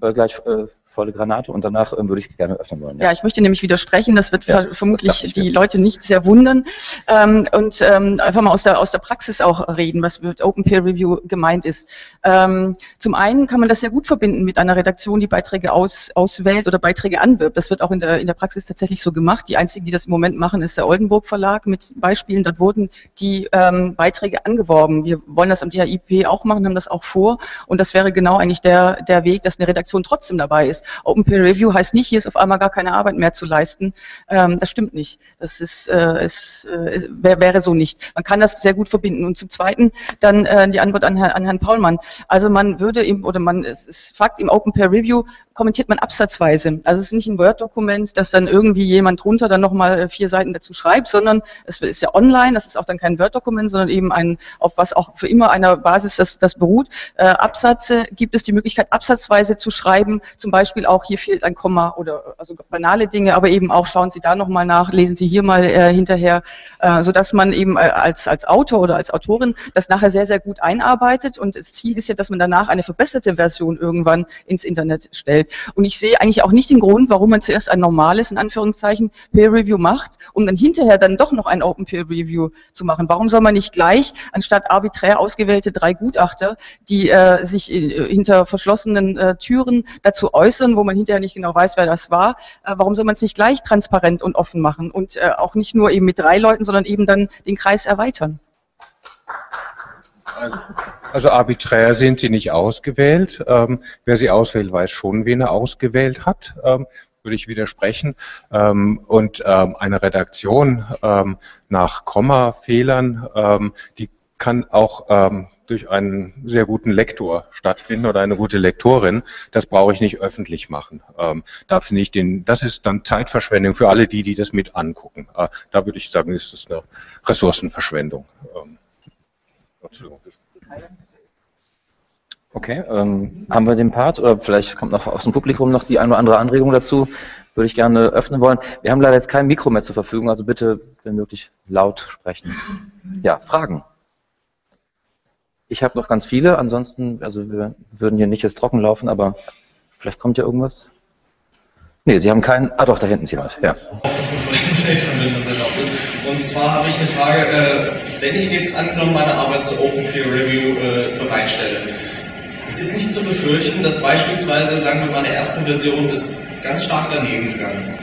[0.00, 2.98] äh, gleich äh, volle Granate und danach ähm, würde ich gerne öffnen wollen.
[2.98, 3.06] Ja.
[3.06, 6.24] ja, ich möchte nämlich widersprechen, das wird ja, ver vermutlich das die Leute nicht sehr
[6.24, 6.64] wundern
[7.08, 10.64] ähm, und ähm, einfach mal aus der, aus der Praxis auch reden, was mit Open
[10.64, 11.88] Peer Review gemeint ist.
[12.22, 16.10] Ähm, zum einen kann man das sehr gut verbinden mit einer Redaktion, die Beiträge aus,
[16.14, 17.56] auswählt oder Beiträge anwirbt.
[17.56, 19.46] Das wird auch in der, in der Praxis tatsächlich so gemacht.
[19.48, 22.44] Die einzigen, die das im Moment machen, ist der Oldenburg Verlag mit Beispielen.
[22.44, 25.04] Dort wurden die ähm, Beiträge angeworben.
[25.04, 28.36] Wir wollen das am DHIP auch machen, haben das auch vor und das wäre genau
[28.36, 30.83] eigentlich der, der Weg, dass eine Redaktion trotzdem dabei ist.
[31.04, 33.94] Open Peer Review heißt nicht, hier ist auf einmal gar keine Arbeit mehr zu leisten.
[34.28, 35.20] Ähm, das stimmt nicht.
[35.38, 38.12] Das ist, äh, ist äh, wär, wäre so nicht.
[38.14, 39.24] Man kann das sehr gut verbinden.
[39.24, 41.98] Und zum Zweiten dann äh, die Antwort an, an Herrn Paulmann.
[42.28, 45.98] Also man würde im, oder man, es ist Fakt, im Open Peer Review kommentiert man
[45.98, 46.80] absatzweise.
[46.84, 50.28] Also es ist nicht ein Word-Dokument, dass dann irgendwie jemand drunter dann nochmal äh, vier
[50.28, 53.88] Seiten dazu schreibt, sondern es ist ja online, das ist auch dann kein Word-Dokument, sondern
[53.88, 56.88] eben ein, auf was auch für immer einer Basis das, das beruht.
[57.14, 61.54] Äh, Absätze gibt es die Möglichkeit, absatzweise zu schreiben, zum Beispiel auch hier fehlt ein
[61.54, 65.26] Komma oder also banale Dinge, aber eben auch schauen Sie da nochmal nach, lesen Sie
[65.26, 66.42] hier mal äh, hinterher,
[66.80, 70.40] äh, sodass man eben äh, als, als Autor oder als Autorin das nachher sehr, sehr
[70.40, 74.64] gut einarbeitet und das Ziel ist ja, dass man danach eine verbesserte Version irgendwann ins
[74.64, 75.52] Internet stellt.
[75.74, 79.10] Und ich sehe eigentlich auch nicht den Grund, warum man zuerst ein normales, in Anführungszeichen,
[79.32, 83.08] Peer Review macht, um dann hinterher dann doch noch ein Open Peer Review zu machen.
[83.08, 86.56] Warum soll man nicht gleich, anstatt arbiträr ausgewählte drei Gutachter,
[86.88, 91.54] die äh, sich äh, hinter verschlossenen äh, Türen dazu äußern, wo man hinterher nicht genau
[91.54, 94.90] weiß, wer das war, äh, warum soll man es nicht gleich transparent und offen machen
[94.90, 98.40] und äh, auch nicht nur eben mit drei Leuten, sondern eben dann den Kreis erweitern?
[101.12, 103.44] Also arbiträr sind sie nicht ausgewählt.
[103.46, 106.54] Ähm, wer sie auswählt, weiß schon, wen er ausgewählt hat.
[106.64, 106.86] Ähm,
[107.22, 108.14] würde ich widersprechen.
[108.52, 111.38] Ähm, und ähm, eine Redaktion ähm,
[111.68, 118.36] nach Kommafehlern, ähm, die kann auch ähm, durch einen sehr guten Lektor stattfinden oder eine
[118.36, 119.22] gute Lektorin.
[119.50, 121.02] Das brauche ich nicht öffentlich machen.
[121.18, 124.76] Ähm, da finde ich den, das ist dann Zeitverschwendung für alle die, die das mit
[124.76, 125.28] angucken.
[125.36, 126.82] Äh, da würde ich sagen, ist das eine
[127.26, 128.24] Ressourcenverschwendung.
[128.54, 128.78] Ähm,
[132.56, 135.98] Okay, ähm, haben wir den Part oder vielleicht kommt noch aus dem Publikum noch die
[135.98, 137.08] eine oder andere Anregung dazu?
[137.56, 138.58] Würde ich gerne öffnen wollen.
[138.82, 142.54] Wir haben leider jetzt kein Mikro mehr zur Verfügung, also bitte, wenn möglich, laut sprechen.
[143.22, 143.82] Ja, Fragen?
[145.74, 149.34] Ich habe noch ganz viele, ansonsten, also wir würden hier nicht jetzt trocken laufen, aber
[149.98, 150.88] vielleicht kommt ja irgendwas.
[152.04, 152.70] Nee, Sie haben keinen.
[152.76, 153.58] Ah doch, da hinten ist jemand.
[153.60, 153.74] Ja.
[156.30, 160.06] Und zwar habe ich eine Frage, äh, wenn ich jetzt angenommen meine Arbeit zur Open
[160.12, 161.88] Peer Review äh, bereitstelle,
[162.78, 167.08] ist nicht zu befürchten, dass beispielsweise, sagen wir mal, meine erste Version ist ganz stark
[167.12, 167.94] daneben gegangen.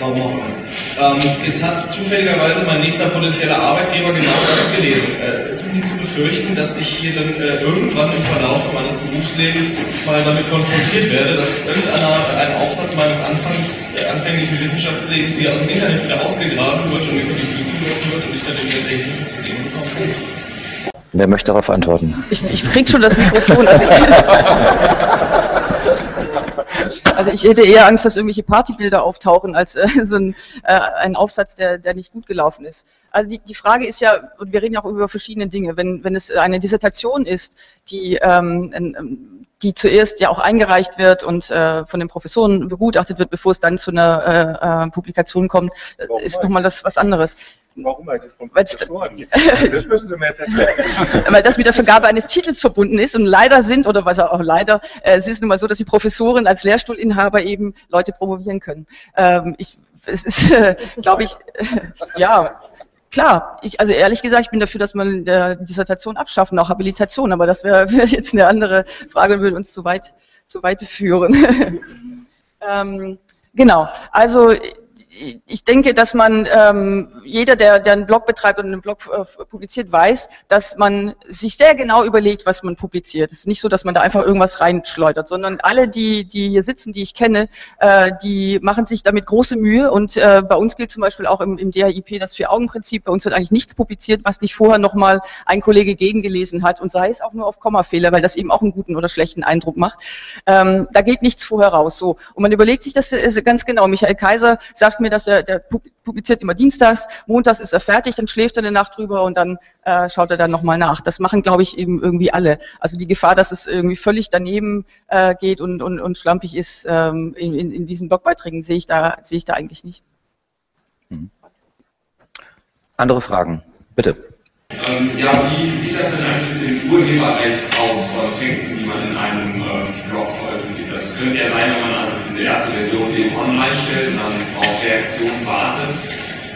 [0.00, 0.52] Warum auch immer.
[0.98, 5.06] Ähm, jetzt hat zufälligerweise mein nächster potenzieller Arbeitgeber genau das gelesen.
[5.20, 8.96] Äh, es ist nicht zu befürchten, dass ich hier dann äh, irgendwann im Verlauf meines
[8.96, 15.52] Berufslebens mal damit konfrontiert werde, dass irgendeiner ein Aufsatz meines Anfangs, äh, anfänglichen Wissenschaftslebens hier
[15.52, 18.42] aus dem Internet wieder ausgegraben wird und mir vor die Füße geworfen wird und ich
[18.44, 20.32] dann den tatsächlichen Probleme bekomme.
[21.14, 22.24] Wer möchte darauf antworten?
[22.30, 23.68] Ich, ich krieg schon das Mikrofon.
[23.68, 23.90] Also ich,
[27.14, 31.16] also ich hätte eher Angst, dass irgendwelche Partybilder auftauchen, als äh, so ein, äh, ein
[31.16, 32.86] Aufsatz, der, der nicht gut gelaufen ist.
[33.10, 36.02] Also die, die Frage ist ja, und wir reden ja auch über verschiedene Dinge, wenn,
[36.04, 37.56] wenn es eine Dissertation ist,
[37.88, 43.30] die, ähm, die zuerst ja auch eingereicht wird und äh, von den Professoren begutachtet wird,
[43.30, 47.36] bevor es dann zu einer äh, äh, Publikation kommt, Warum ist nochmal das was anderes.
[47.76, 49.26] Warum eigentlich von Professoren?
[49.70, 50.74] Das müssen Sie mir jetzt erklären.
[51.28, 54.40] Weil das mit der Vergabe eines Titels verbunden ist und leider sind, oder was auch
[54.40, 58.60] leider, äh, es ist nun mal so, dass die Professoren als Lehrstuhlinhaber eben Leute promovieren
[58.60, 58.86] können.
[59.16, 61.64] Ähm, ich, es ist, äh, glaube ich, äh,
[62.16, 62.60] ja,
[63.10, 65.26] Klar, ich, also ehrlich gesagt, ich bin dafür, dass man
[65.60, 69.70] Dissertation abschaffen, auch Habilitation, aber das wäre wär jetzt eine andere Frage und würde uns
[69.70, 70.14] zu weit,
[70.46, 71.34] zu weit führen.
[72.66, 73.18] ähm,
[73.52, 74.54] genau, also
[75.46, 79.44] ich denke, dass man, ähm, jeder, der, der einen Blog betreibt und einen Blog äh,
[79.44, 83.30] publiziert, weiß, dass man sich sehr genau überlegt, was man publiziert.
[83.30, 86.62] Es ist nicht so, dass man da einfach irgendwas reinschleudert, sondern alle, die, die hier
[86.62, 87.48] sitzen, die ich kenne,
[87.78, 89.90] äh, die machen sich damit große Mühe.
[89.90, 93.04] Und äh, bei uns gilt zum Beispiel auch im, im DHIP das Vier-Augen-Prinzip.
[93.04, 96.90] Bei uns wird eigentlich nichts publiziert, was nicht vorher nochmal ein Kollege gegengelesen hat und
[96.90, 99.76] sei es auch nur auf Kommafehler, weil das eben auch einen guten oder schlechten Eindruck
[99.76, 100.00] macht.
[100.46, 101.98] Ähm, da geht nichts vorher raus.
[101.98, 102.16] So.
[102.34, 103.86] Und man überlegt sich das ganz genau.
[103.88, 105.62] Michael Kaiser sagt mir, dass er, der
[106.04, 109.58] publiziert immer dienstags, montags ist er fertig, dann schläft er eine Nacht drüber und dann
[109.84, 111.00] äh, schaut er dann nochmal nach.
[111.00, 112.58] Das machen, glaube ich, eben irgendwie alle.
[112.80, 116.86] Also die Gefahr, dass es irgendwie völlig daneben äh, geht und, und, und schlampig ist
[116.88, 120.02] ähm, in, in, in diesen Blogbeiträgen, sehe ich da, sehe ich da eigentlich nicht.
[121.10, 121.30] Mhm.
[122.96, 123.62] Andere Fragen?
[123.94, 124.16] Bitte.
[124.88, 129.10] Ähm, ja, wie sieht das denn eigentlich mit dem Urheberrecht aus von Texten, die man
[129.10, 130.90] in einem äh, Blog veröffentlicht?
[130.90, 132.01] Also es könnte ja sein, wenn man
[132.42, 135.94] diese erste Version eben online stellt und dann auf Reaktionen wartet,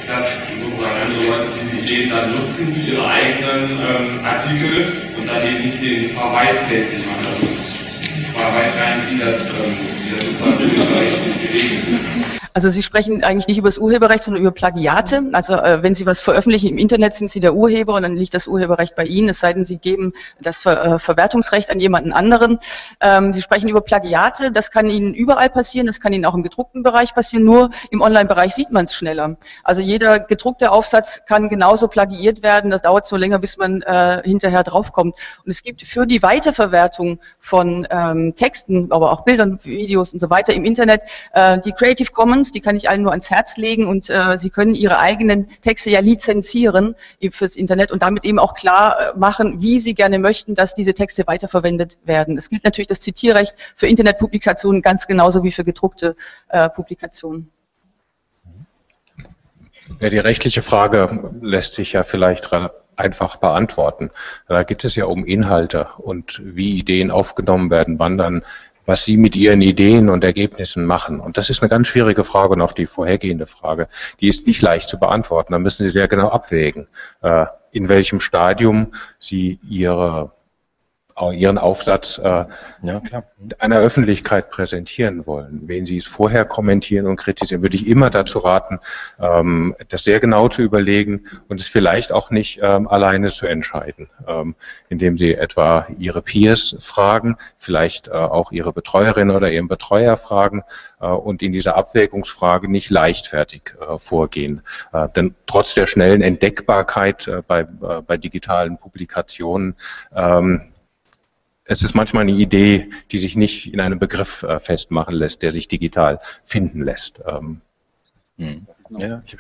[0.08, 5.46] dass sozusagen andere Leute diese Ideen dann nutzen für ihre eigenen ähm, Artikel und dann
[5.46, 7.26] eben nicht den Verweis täglich machen.
[7.26, 12.45] Also ich weiß gar nicht, wie das, ähm, wie das sozusagen geregelt ist.
[12.56, 15.24] Also Sie sprechen eigentlich nicht über das Urheberrecht, sondern über Plagiate.
[15.34, 18.32] Also äh, wenn Sie was veröffentlichen im Internet, sind Sie der Urheber und dann liegt
[18.32, 22.14] das Urheberrecht bei Ihnen, es sei denn, Sie geben das Ver äh, Verwertungsrecht an jemanden
[22.14, 22.58] anderen.
[23.02, 26.42] Ähm, Sie sprechen über Plagiate, das kann Ihnen überall passieren, das kann Ihnen auch im
[26.42, 29.36] gedruckten Bereich passieren, nur im Online-Bereich sieht man es schneller.
[29.62, 34.22] Also jeder gedruckte Aufsatz kann genauso plagiiert werden, das dauert so länger, bis man äh,
[34.24, 35.14] hinterher draufkommt.
[35.44, 40.30] Und es gibt für die Weiterverwertung von ähm, Texten, aber auch Bildern, Videos und so
[40.30, 41.02] weiter im Internet
[41.34, 44.38] äh, die Creative Commons Commons, die kann ich allen nur ans Herz legen und äh,
[44.38, 46.94] Sie können Ihre eigenen Texte ja lizenzieren
[47.30, 50.94] fürs Internet und damit eben auch klar äh, machen, wie Sie gerne möchten, dass diese
[50.94, 52.36] Texte weiterverwendet werden.
[52.36, 56.16] Es gilt natürlich das Zitierrecht für Internetpublikationen ganz genauso wie für gedruckte
[56.48, 57.50] äh, Publikationen.
[60.00, 62.50] Ja, die rechtliche Frage lässt sich ja vielleicht
[62.96, 64.10] einfach beantworten.
[64.48, 68.42] Da geht es ja um Inhalte und wie Ideen aufgenommen werden, wann dann
[68.86, 71.20] was Sie mit Ihren Ideen und Ergebnissen machen.
[71.20, 73.88] Und das ist eine ganz schwierige Frage, auch die vorhergehende Frage.
[74.20, 75.52] Die ist nicht leicht zu beantworten.
[75.52, 76.88] Da müssen Sie sehr genau abwägen,
[77.22, 80.32] äh, in welchem Stadium Sie Ihre
[81.32, 82.44] Ihren Aufsatz äh,
[82.82, 83.24] ja, klar.
[83.58, 85.62] einer Öffentlichkeit präsentieren wollen.
[85.64, 88.80] Wen Sie es vorher kommentieren und kritisieren, würde ich immer dazu raten,
[89.18, 94.10] ähm, das sehr genau zu überlegen und es vielleicht auch nicht ähm, alleine zu entscheiden,
[94.28, 94.56] ähm,
[94.90, 100.64] indem Sie etwa Ihre Peers fragen, vielleicht äh, auch Ihre Betreuerin oder Ihren Betreuer fragen
[101.00, 104.60] äh, und in dieser Abwägungsfrage nicht leichtfertig äh, vorgehen.
[104.92, 109.76] Äh, denn trotz der schnellen Entdeckbarkeit äh, bei, äh, bei digitalen Publikationen
[110.14, 110.72] ähm,
[111.66, 115.52] es ist manchmal eine Idee, die sich nicht in einem Begriff äh, festmachen lässt, der
[115.52, 117.22] sich digital finden lässt.
[117.26, 117.60] Ähm,
[118.38, 118.66] hm.
[118.90, 119.36] ja, ich,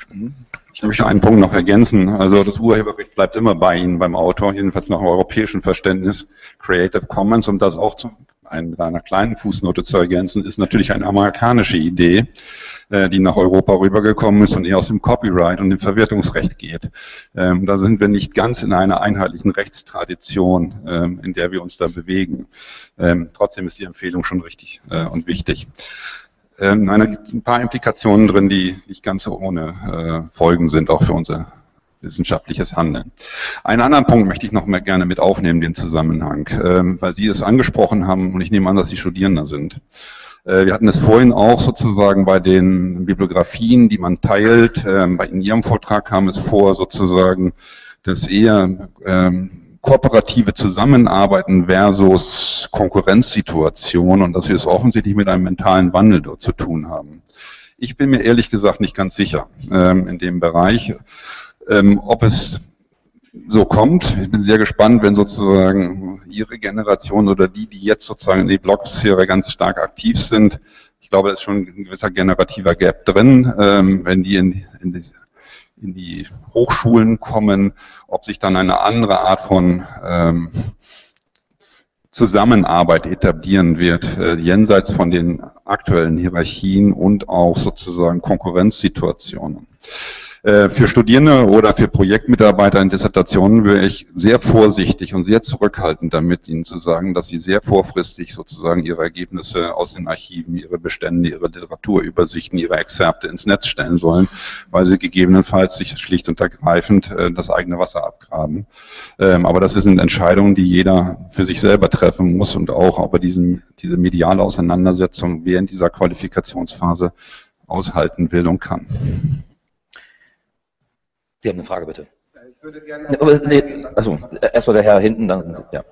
[0.72, 2.08] ich, möchte einen Punkt noch ergänzen.
[2.08, 6.26] Also das Urheberrecht bleibt immer bei Ihnen, beim Autor, jedenfalls nach europäischem Verständnis.
[6.58, 8.10] Creative Commons, um das auch zu,
[8.52, 12.26] mit einer kleinen Fußnote zu ergänzen, ist natürlich eine amerikanische Idee.
[12.88, 16.90] Äh, die nach Europa rübergekommen ist und eher aus dem Copyright und dem Verwertungsrecht geht.
[17.34, 21.76] Ähm, da sind wir nicht ganz in einer einheitlichen Rechtstradition, ähm, in der wir uns
[21.78, 22.46] da bewegen.
[22.96, 25.66] Ähm, trotzdem ist die Empfehlung schon richtig äh, und wichtig.
[26.60, 30.88] Ähm, nein, gibt ein paar Implikationen drin, die nicht ganz so ohne äh, Folgen sind,
[30.88, 31.52] auch für unser
[32.00, 33.12] wissenschaftliches Handeln.
[33.64, 37.26] Einen anderen Punkt möchte ich noch mal gerne mit aufnehmen, den Zusammenhang, ähm, weil Sie
[37.26, 39.80] es angesprochen haben und ich nehme an, dass Sie Studierender sind.
[40.44, 44.84] Äh, wir hatten es vorhin auch sozusagen bei den Bibliografien, die man teilt.
[44.86, 47.52] Ähm, in Ihrem Vortrag kam es vor, sozusagen,
[48.02, 55.92] dass eher ähm, kooperative Zusammenarbeiten versus Konkurrenzsituation und dass wir es offensichtlich mit einem mentalen
[55.92, 57.22] Wandel dort zu tun haben.
[57.78, 60.94] Ich bin mir ehrlich gesagt nicht ganz sicher in dem Bereich,
[61.68, 62.60] ähm, ob es
[63.48, 64.16] so kommt.
[64.22, 68.58] Ich bin sehr gespannt, wenn sozusagen Ihre Generation oder die, die jetzt sozusagen in die
[68.58, 70.60] Blog-Sphäre ganz stark aktiv sind,
[71.06, 74.92] ich glaube, da ist schon ein gewisser generativer Gap drin, ähm, wenn die in, in,
[74.92, 75.04] die
[75.80, 77.74] in, die Hochschulen kommen,
[78.08, 80.50] ob sich dann eine andere Art von ähm,
[82.10, 89.68] Zusammenarbeit etablieren wird, äh, jenseits von den aktuellen Hierarchien und auch sozusagen Konkurrenzsituationen.
[90.46, 96.14] Äh, für Studierende oder für Projektmitarbeiter in Dissertationen wäre ich sehr vorsichtig und sehr zurückhaltend
[96.14, 100.78] damit, ihnen zu sagen, dass sie sehr vorfristig sozusagen ihre Ergebnisse aus den Archiven, ihre
[100.78, 104.28] Bestände, ihre Literaturübersichten, ihre Exzerpte ins Netz stellen sollen,
[104.70, 108.66] weil sie gegebenenfalls sich schlicht und ergreifend äh, das eigene Wasser abgraben.
[109.18, 113.14] Ähm, aber das sind Entscheidungen, die jeder für sich selber treffen muss und auch, ob
[113.14, 117.12] er diesen, diese mediale Auseinandersetzung während dieser Qualifikationsphase
[117.66, 118.86] aushalten will und kann.
[121.38, 122.06] Sie haben eine Frage, bitte.
[122.56, 123.08] Ich würde gerne.
[123.20, 124.18] Aber, nee, also,
[124.52, 125.64] erstmal der Herr hinten, dann.
[125.72, 125.84] Ja.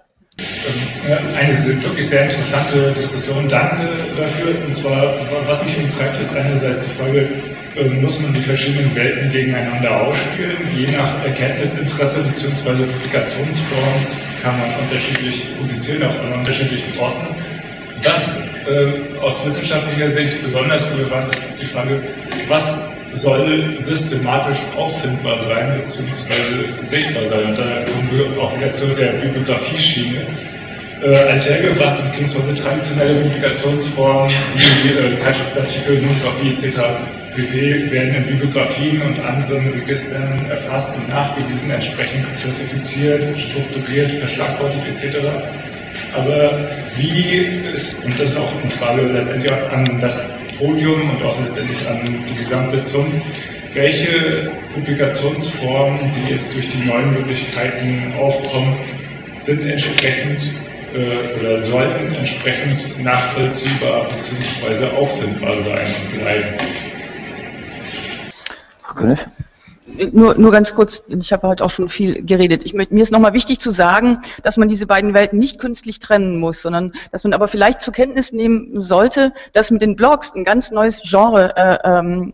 [1.39, 3.49] Eine wirklich sehr interessante Diskussion.
[3.49, 3.87] Danke
[4.17, 4.55] dafür.
[4.65, 5.15] Und zwar,
[5.47, 7.29] was mich umtreibt, ist einerseits die Frage,
[7.77, 10.57] ähm, muss man die verschiedenen Welten gegeneinander ausspielen?
[10.75, 12.87] Je nach Erkenntnisinteresse bzw.
[12.87, 14.07] Publikationsform
[14.43, 17.35] kann man unterschiedlich publizieren, auch an unterschiedlichen Orten.
[18.03, 22.03] Was äh, aus wissenschaftlicher Sicht besonders relevant ist, ist die Frage,
[22.49, 22.83] was
[23.15, 26.87] soll systematisch auffindbar sein bzw.
[26.87, 27.47] sichtbar sein.
[27.47, 30.27] Und da kommen wir auch wieder zu der Bibliografie-Schiene.
[31.03, 32.55] Äh, althergebrachte bzw.
[32.55, 36.81] traditionelle Publikationsformen wie äh, Zeitschriftenartikel, Monographie etc.
[37.37, 37.91] pp.
[37.91, 45.19] werden in Bibliografien und anderen Registern erfasst und nachgewiesen, entsprechend klassifiziert, strukturiert, verschlagwortet etc.
[46.15, 50.19] Aber wie ist, und das ist auch eine Frage letztendlich an das
[50.59, 53.23] Podium und auch letztendlich an die gesamte ZUM.
[53.73, 58.77] Welche Publikationsformen, die jetzt durch die neuen Möglichkeiten aufkommen,
[59.41, 60.53] sind entsprechend
[60.95, 64.87] äh, oder sollten entsprechend nachvollziehbar bzw.
[64.97, 66.55] auffindbar sein und bleiben?
[68.83, 69.19] Frau König?
[70.13, 72.65] Nur, nur ganz kurz, ich habe heute auch schon viel geredet.
[72.65, 76.39] Ich, mir ist nochmal wichtig zu sagen, dass man diese beiden Welten nicht künstlich trennen
[76.39, 80.45] muss, sondern dass man aber vielleicht zur Kenntnis nehmen sollte, dass mit den Blogs ein
[80.45, 82.33] ganz neues Genre äh, ähm,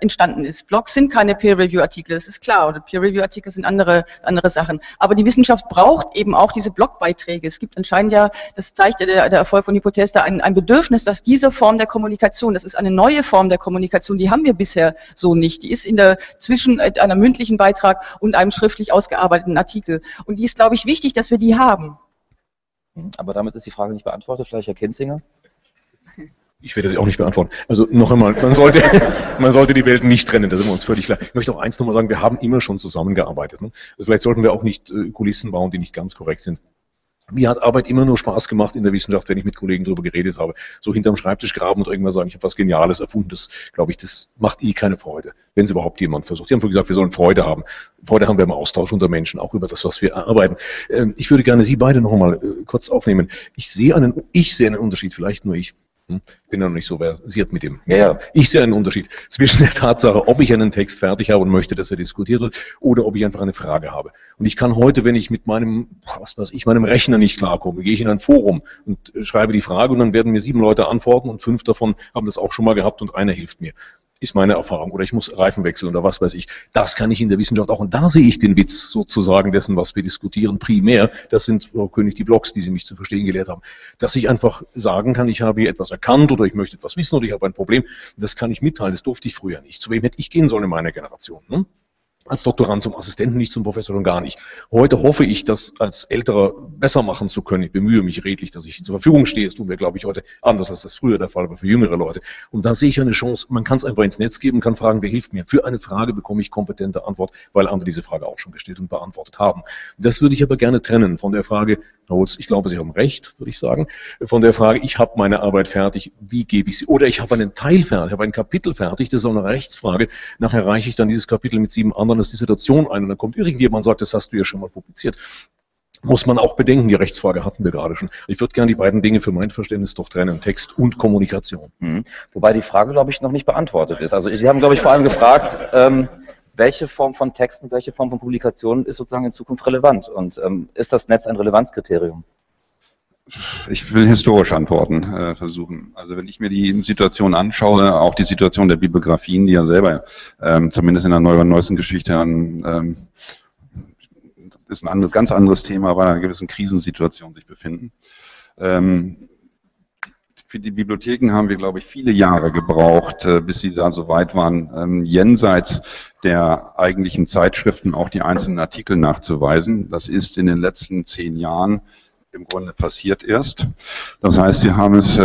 [0.00, 0.66] entstanden ist.
[0.68, 4.80] Blogs sind keine Peer-Review-Artikel, das ist klar, oder Peer-Review-Artikel sind andere, andere Sachen.
[4.98, 7.48] Aber die Wissenschaft braucht eben auch diese Blogbeiträge.
[7.48, 11.04] Es gibt anscheinend ja, das zeigt ja der, der Erfolg von Hypothese, ein, ein Bedürfnis,
[11.04, 14.54] dass diese Form der Kommunikation, das ist eine neue Form der Kommunikation, die haben wir
[14.54, 15.62] bisher so nicht.
[15.62, 20.00] Die ist in der zwischen mit einer mündlichen Beitrag und einem schriftlich ausgearbeiteten Artikel.
[20.26, 21.98] Und die ist, glaube ich, wichtig, dass wir die haben.
[23.16, 24.46] Aber damit ist die Frage nicht beantwortet.
[24.46, 25.20] Vielleicht Herr Kinzinger?
[26.60, 27.50] Ich werde sie auch nicht beantworten.
[27.68, 28.80] Also noch einmal, man sollte,
[29.40, 31.18] man sollte die Welten nicht trennen, da sind wir uns völlig klar.
[31.20, 33.60] Ich möchte auch eins nochmal sagen, wir haben immer schon zusammengearbeitet.
[33.60, 33.72] Ne?
[33.98, 36.60] Also vielleicht sollten wir auch nicht äh, Kulissen bauen, die nicht ganz korrekt sind.
[37.32, 40.02] Mir hat Arbeit immer nur Spaß gemacht in der Wissenschaft, wenn ich mit Kollegen darüber
[40.02, 40.54] geredet habe.
[40.80, 43.96] So hinterm Schreibtisch graben und irgendwann sagen, ich habe was Geniales erfunden, das glaube ich,
[43.96, 46.48] das macht eh keine Freude, wenn es überhaupt jemand versucht.
[46.48, 47.64] Sie haben vorhin gesagt, wir sollen Freude haben.
[48.04, 50.56] Freude haben wir im Austausch unter Menschen, auch über das, was wir erarbeiten.
[50.90, 53.30] Ähm, ich würde gerne Sie beide noch einmal äh, kurz aufnehmen.
[53.56, 55.74] Ich sehe einen, ich sehe einen Unterschied, vielleicht nur ich.
[56.08, 56.20] Hm?
[56.50, 57.80] Bin ja noch nicht so versiert mit dem.
[57.86, 58.18] Ja, ja.
[58.34, 61.74] Ich sehe einen Unterschied zwischen der Tatsache, ob ich einen Text fertig habe und möchte,
[61.74, 64.12] dass er diskutiert wird, oder ob ich einfach eine Frage habe.
[64.36, 65.88] Und ich kann heute, wenn ich mit meinem,
[66.20, 69.62] was weiß ich, meinem Rechner nicht klarkomme, gehe ich in ein Forum und schreibe die
[69.62, 72.66] Frage und dann werden mir sieben Leute antworten und fünf davon haben das auch schon
[72.66, 73.72] mal gehabt und einer hilft mir
[74.20, 74.90] ist meine Erfahrung.
[74.92, 76.46] Oder ich muss Reifen wechseln oder was weiß ich.
[76.72, 77.80] Das kann ich in der Wissenschaft auch.
[77.80, 81.10] Und da sehe ich den Witz sozusagen dessen, was wir diskutieren, primär.
[81.30, 83.62] Das sind, Frau König, die Blogs, die Sie mich zu verstehen gelehrt haben.
[83.98, 87.16] Dass ich einfach sagen kann, ich habe hier etwas erkannt oder ich möchte etwas wissen
[87.16, 87.84] oder ich habe ein Problem.
[88.16, 88.92] Das kann ich mitteilen.
[88.92, 89.80] Das durfte ich früher nicht.
[89.80, 91.42] Zu wem hätte ich gehen sollen in meiner Generation?
[91.48, 91.66] Ne?
[92.26, 94.38] Als Doktorand zum Assistenten, nicht zum Professor und gar nicht.
[94.72, 97.64] Heute hoffe ich, das als Älterer besser machen zu können.
[97.64, 99.46] Ich bemühe mich redlich, dass ich zur Verfügung stehe.
[99.46, 101.96] Das tun wir, glaube ich, heute anders, als das früher der Fall war für jüngere
[101.96, 102.20] Leute.
[102.50, 103.46] Und da sehe ich eine Chance.
[103.50, 105.44] Man kann es einfach ins Netz geben, kann fragen, wer hilft mir.
[105.44, 108.88] Für eine Frage bekomme ich kompetente Antwort, weil andere diese Frage auch schon gestellt und
[108.88, 109.62] beantwortet haben.
[109.98, 111.80] Das würde ich aber gerne trennen von der Frage,
[112.38, 113.86] ich glaube, Sie haben recht, würde ich sagen,
[114.22, 116.84] von der Frage, ich habe meine Arbeit fertig, wie gebe ich sie?
[116.84, 119.42] Oder ich habe einen Teil fertig, ich habe ein Kapitel fertig, das ist auch eine
[119.42, 120.08] Rechtsfrage.
[120.38, 123.36] Nachher reiche ich dann dieses Kapitel mit sieben anderen als Dissertation ein und dann kommt
[123.36, 125.16] irgendjemand und sagt, das hast du ja schon mal publiziert
[126.04, 128.10] muss man auch bedenken, die Rechtsfrage hatten wir gerade schon.
[128.28, 131.72] Ich würde gerne die beiden Dinge für mein Verständnis doch trennen, Text und Kommunikation.
[131.78, 132.04] Mhm.
[132.32, 134.12] Wobei die Frage, glaube ich, noch nicht beantwortet ist.
[134.12, 136.08] Also Sie haben, glaube ich, vor allem gefragt, ähm,
[136.56, 140.68] welche Form von Texten, welche Form von Publikationen ist sozusagen in Zukunft relevant und ähm,
[140.74, 142.22] ist das Netz ein Relevanzkriterium?
[143.70, 145.92] Ich will historisch antworten äh, versuchen.
[145.94, 150.04] Also wenn ich mir die Situation anschaue, auch die Situation der Bibliografien, die ja selber
[150.42, 152.96] ähm, zumindest in der neuesten Geschichte an ähm,
[154.68, 157.92] ist ein anderes, ganz anderes Thema, aber in einer gewissen Krisensituation sich befinden.
[158.58, 159.28] Ähm,
[160.46, 164.08] für die Bibliotheken haben wir, glaube ich, viele Jahre gebraucht, äh, bis sie da so
[164.08, 165.82] weit waren, ähm, jenseits
[166.22, 169.90] der eigentlichen Zeitschriften auch die einzelnen Artikel nachzuweisen.
[169.90, 171.80] Das ist in den letzten zehn Jahren
[172.34, 173.66] im Grunde passiert erst.
[174.20, 175.22] Das heißt, Sie haben es, äh,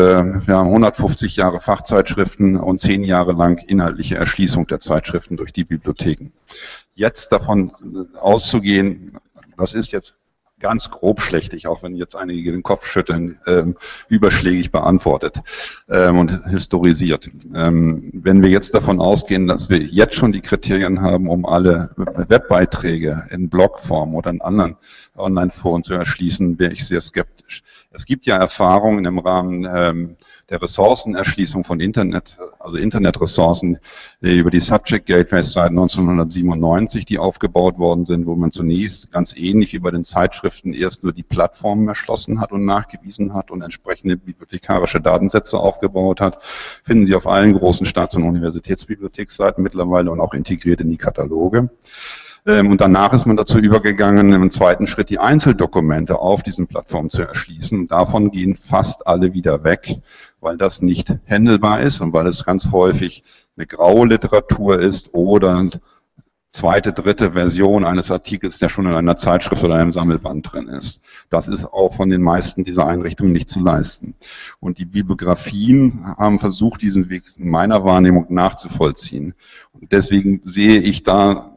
[0.47, 5.64] wir haben 150 Jahre Fachzeitschriften und zehn Jahre lang inhaltliche Erschließung der Zeitschriften durch die
[5.64, 6.32] Bibliotheken.
[6.93, 7.72] Jetzt davon
[8.16, 9.20] auszugehen,
[9.57, 10.18] das ist jetzt
[10.60, 13.76] ganz grob schlechtig, auch wenn jetzt einige den Kopf schütteln, ähm,
[14.07, 15.38] überschlägig beantwortet
[15.89, 17.30] ähm, und historisiert.
[17.55, 21.91] Ähm, wenn wir jetzt davon ausgehen, dass wir jetzt schon die Kriterien haben, um alle
[21.95, 24.78] Webbeiträge in Blogform oder in anderen
[25.16, 27.64] Online-Foren zu erschließen, wäre ich sehr skeptisch.
[27.92, 30.18] Es gibt ja Erfahrungen im Rahmen ähm,
[30.52, 33.80] der Ressourcenerschließung von Internet, also Internetressourcen
[34.22, 39.74] über die Subject Gateways seit 1997, die aufgebaut worden sind, wo man zunächst ganz ähnlich
[39.74, 44.18] wie bei den Zeitschriften erst nur die Plattformen erschlossen hat und nachgewiesen hat und entsprechende
[44.18, 46.44] bibliothekarische Datensätze aufgebaut hat,
[46.84, 51.72] finden Sie auf allen großen Staats- und Universitätsbibliotheksseiten mittlerweile und auch integriert in die Kataloge.
[52.46, 57.10] Ähm, und danach ist man dazu übergegangen, im zweiten Schritt die Einzeldokumente auf diesen Plattformen
[57.10, 57.88] zu erschließen.
[57.88, 59.98] Davon gehen fast alle wieder weg,
[60.40, 63.24] weil das nicht händelbar ist und weil es ganz häufig
[63.58, 65.70] eine graue Literatur ist oder
[66.52, 71.02] zweite, dritte Version eines Artikels, der schon in einer Zeitschrift oder einem Sammelband drin ist.
[71.30, 74.16] Das ist auch von den meisten dieser Einrichtungen nicht zu leisten.
[74.60, 79.36] Und die Bibliografien haben versucht, diesen Weg in meiner Wahrnehmung nachzuvollziehen.
[79.74, 81.56] Und deswegen sehe ich da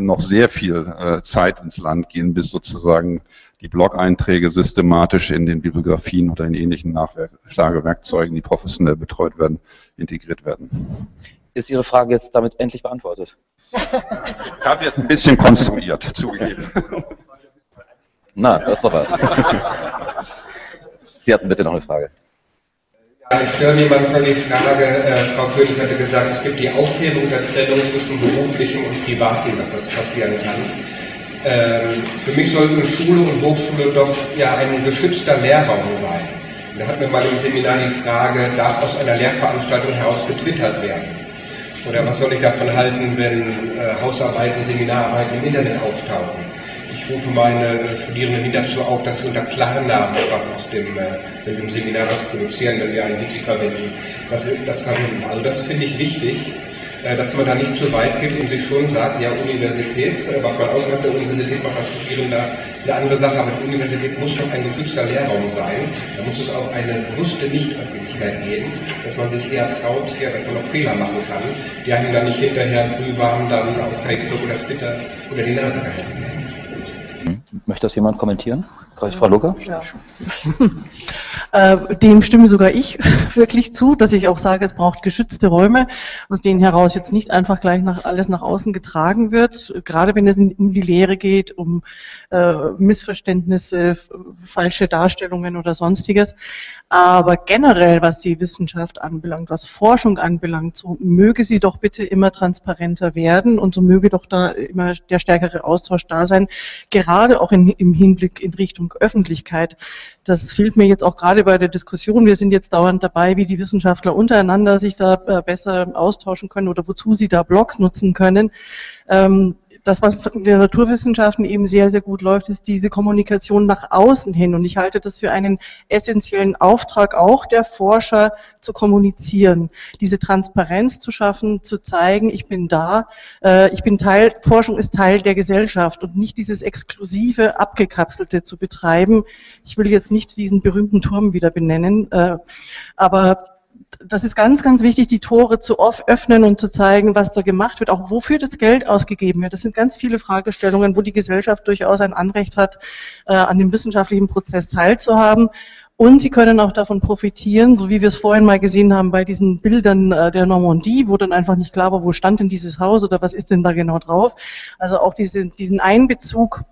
[0.00, 3.22] noch sehr viel äh, Zeit ins Land gehen, bis sozusagen
[3.60, 9.60] die Blog-Einträge systematisch in den Bibliografien oder in ähnlichen Nachschlagewerkzeugen, die professionell betreut werden,
[9.96, 11.08] integriert werden.
[11.54, 13.36] Ist Ihre Frage jetzt damit endlich beantwortet?
[13.74, 16.66] Ich habe jetzt ein bisschen konstruiert, zugegeben.
[18.34, 19.08] Na, das ist doch was.
[21.24, 22.10] Sie hatten bitte noch eine Frage.
[23.30, 27.28] Ich störe niemand nur die Frage, äh, Frau König hatte gesagt, es gibt die Aufklärung
[27.30, 30.60] der Trennung zwischen beruflichem und privatem, dass das passieren kann.
[31.46, 36.28] Ähm, für mich sollten Schule und Hochschule doch ja ein geschützter Lehrraum sein.
[36.78, 41.08] Da hat mir mal im Seminar die Frage, darf aus einer Lehrveranstaltung heraus getwittert werden?
[41.88, 46.53] Oder was soll ich davon halten, wenn äh, Hausarbeiten, Seminararbeiten im Internet auftauchen?
[47.10, 51.70] Rufe meine Studierenden nie dazu auf, dass sie unter Klarnamen etwas aus dem, äh, im
[51.70, 53.92] Seminar was produzieren, wenn wir einen Wiki verwenden,
[54.30, 55.24] dass das verwenden.
[55.28, 56.52] Also das finde ich wichtig,
[57.04, 60.42] äh, dass man da nicht zu weit geht und sich schon sagt, ja, Universität, äh,
[60.42, 62.48] was man außerhalb der Universität macht als Studierender,
[62.84, 65.88] eine andere Sache, aber die Universität muss doch ein geschützter Lehrraum sein.
[66.16, 68.72] Da muss es auch eine bewusste Nichtöffentlichkeit geben,
[69.04, 71.42] dass man sich eher traut, ja, dass man auch Fehler machen kann,
[71.84, 74.96] die einem dann nicht hinterher brühwarm dann auf Facebook oder Twitter
[75.30, 76.33] oder die Nase gehalten werden.
[77.66, 78.64] Möchte das jemand kommentieren?
[79.12, 79.56] Frau Lucker?
[79.60, 79.80] Ja.
[81.52, 82.98] Äh, dem stimme sogar ich
[83.36, 85.86] wirklich zu, dass ich auch sage, es braucht geschützte Räume,
[86.28, 90.26] aus denen heraus jetzt nicht einfach gleich nach, alles nach außen getragen wird, gerade wenn
[90.26, 91.84] es um die Lehre geht, um
[92.30, 93.96] äh, Missverständnisse,
[94.44, 96.34] falsche Darstellungen oder sonstiges.
[96.88, 102.32] Aber generell, was die Wissenschaft anbelangt, was Forschung anbelangt, so möge sie doch bitte immer
[102.32, 106.48] transparenter werden und so möge doch da immer der stärkere Austausch da sein,
[106.90, 109.76] gerade auch in, im Hinblick in Richtung Öffentlichkeit.
[110.24, 112.26] Das fehlt mir jetzt auch gerade bei der Diskussion.
[112.26, 116.68] Wir sind jetzt dauernd dabei, wie die Wissenschaftler untereinander sich da äh, besser austauschen können
[116.68, 118.50] oder wozu sie da Blogs nutzen können.
[119.08, 123.90] Ähm, das, was in den Naturwissenschaften eben sehr, sehr gut läuft, ist diese Kommunikation nach
[123.90, 124.54] außen hin.
[124.54, 125.58] Und ich halte das für einen
[125.88, 129.68] essentiellen Auftrag auch der Forscher zu kommunizieren,
[130.00, 133.08] diese Transparenz zu schaffen, zu zeigen, ich bin da,
[133.44, 138.56] äh, ich bin Teil, Forschung ist Teil der Gesellschaft und nicht dieses exklusive, abgekapselte zu
[138.56, 139.24] betreiben.
[139.64, 142.38] Ich will jetzt nicht diesen berühmten Turm wieder benennen, äh,
[142.96, 143.53] aber
[144.06, 147.80] das ist ganz, ganz wichtig, die Tore zu öffnen und zu zeigen, was da gemacht
[147.80, 149.52] wird, auch wofür das Geld ausgegeben wird.
[149.52, 152.78] Das sind ganz viele Fragestellungen, wo die Gesellschaft durchaus ein Anrecht hat,
[153.26, 155.48] äh, an dem wissenschaftlichen Prozess teilzuhaben.
[155.96, 159.24] Und sie können auch davon profitieren, so wie wir es vorhin mal gesehen haben bei
[159.24, 162.80] diesen Bildern äh, der Normandie, wo dann einfach nicht klar war, wo stand denn dieses
[162.80, 164.34] Haus oder was ist denn da genau drauf.
[164.80, 166.64] Also auch diese, diesen Einbezug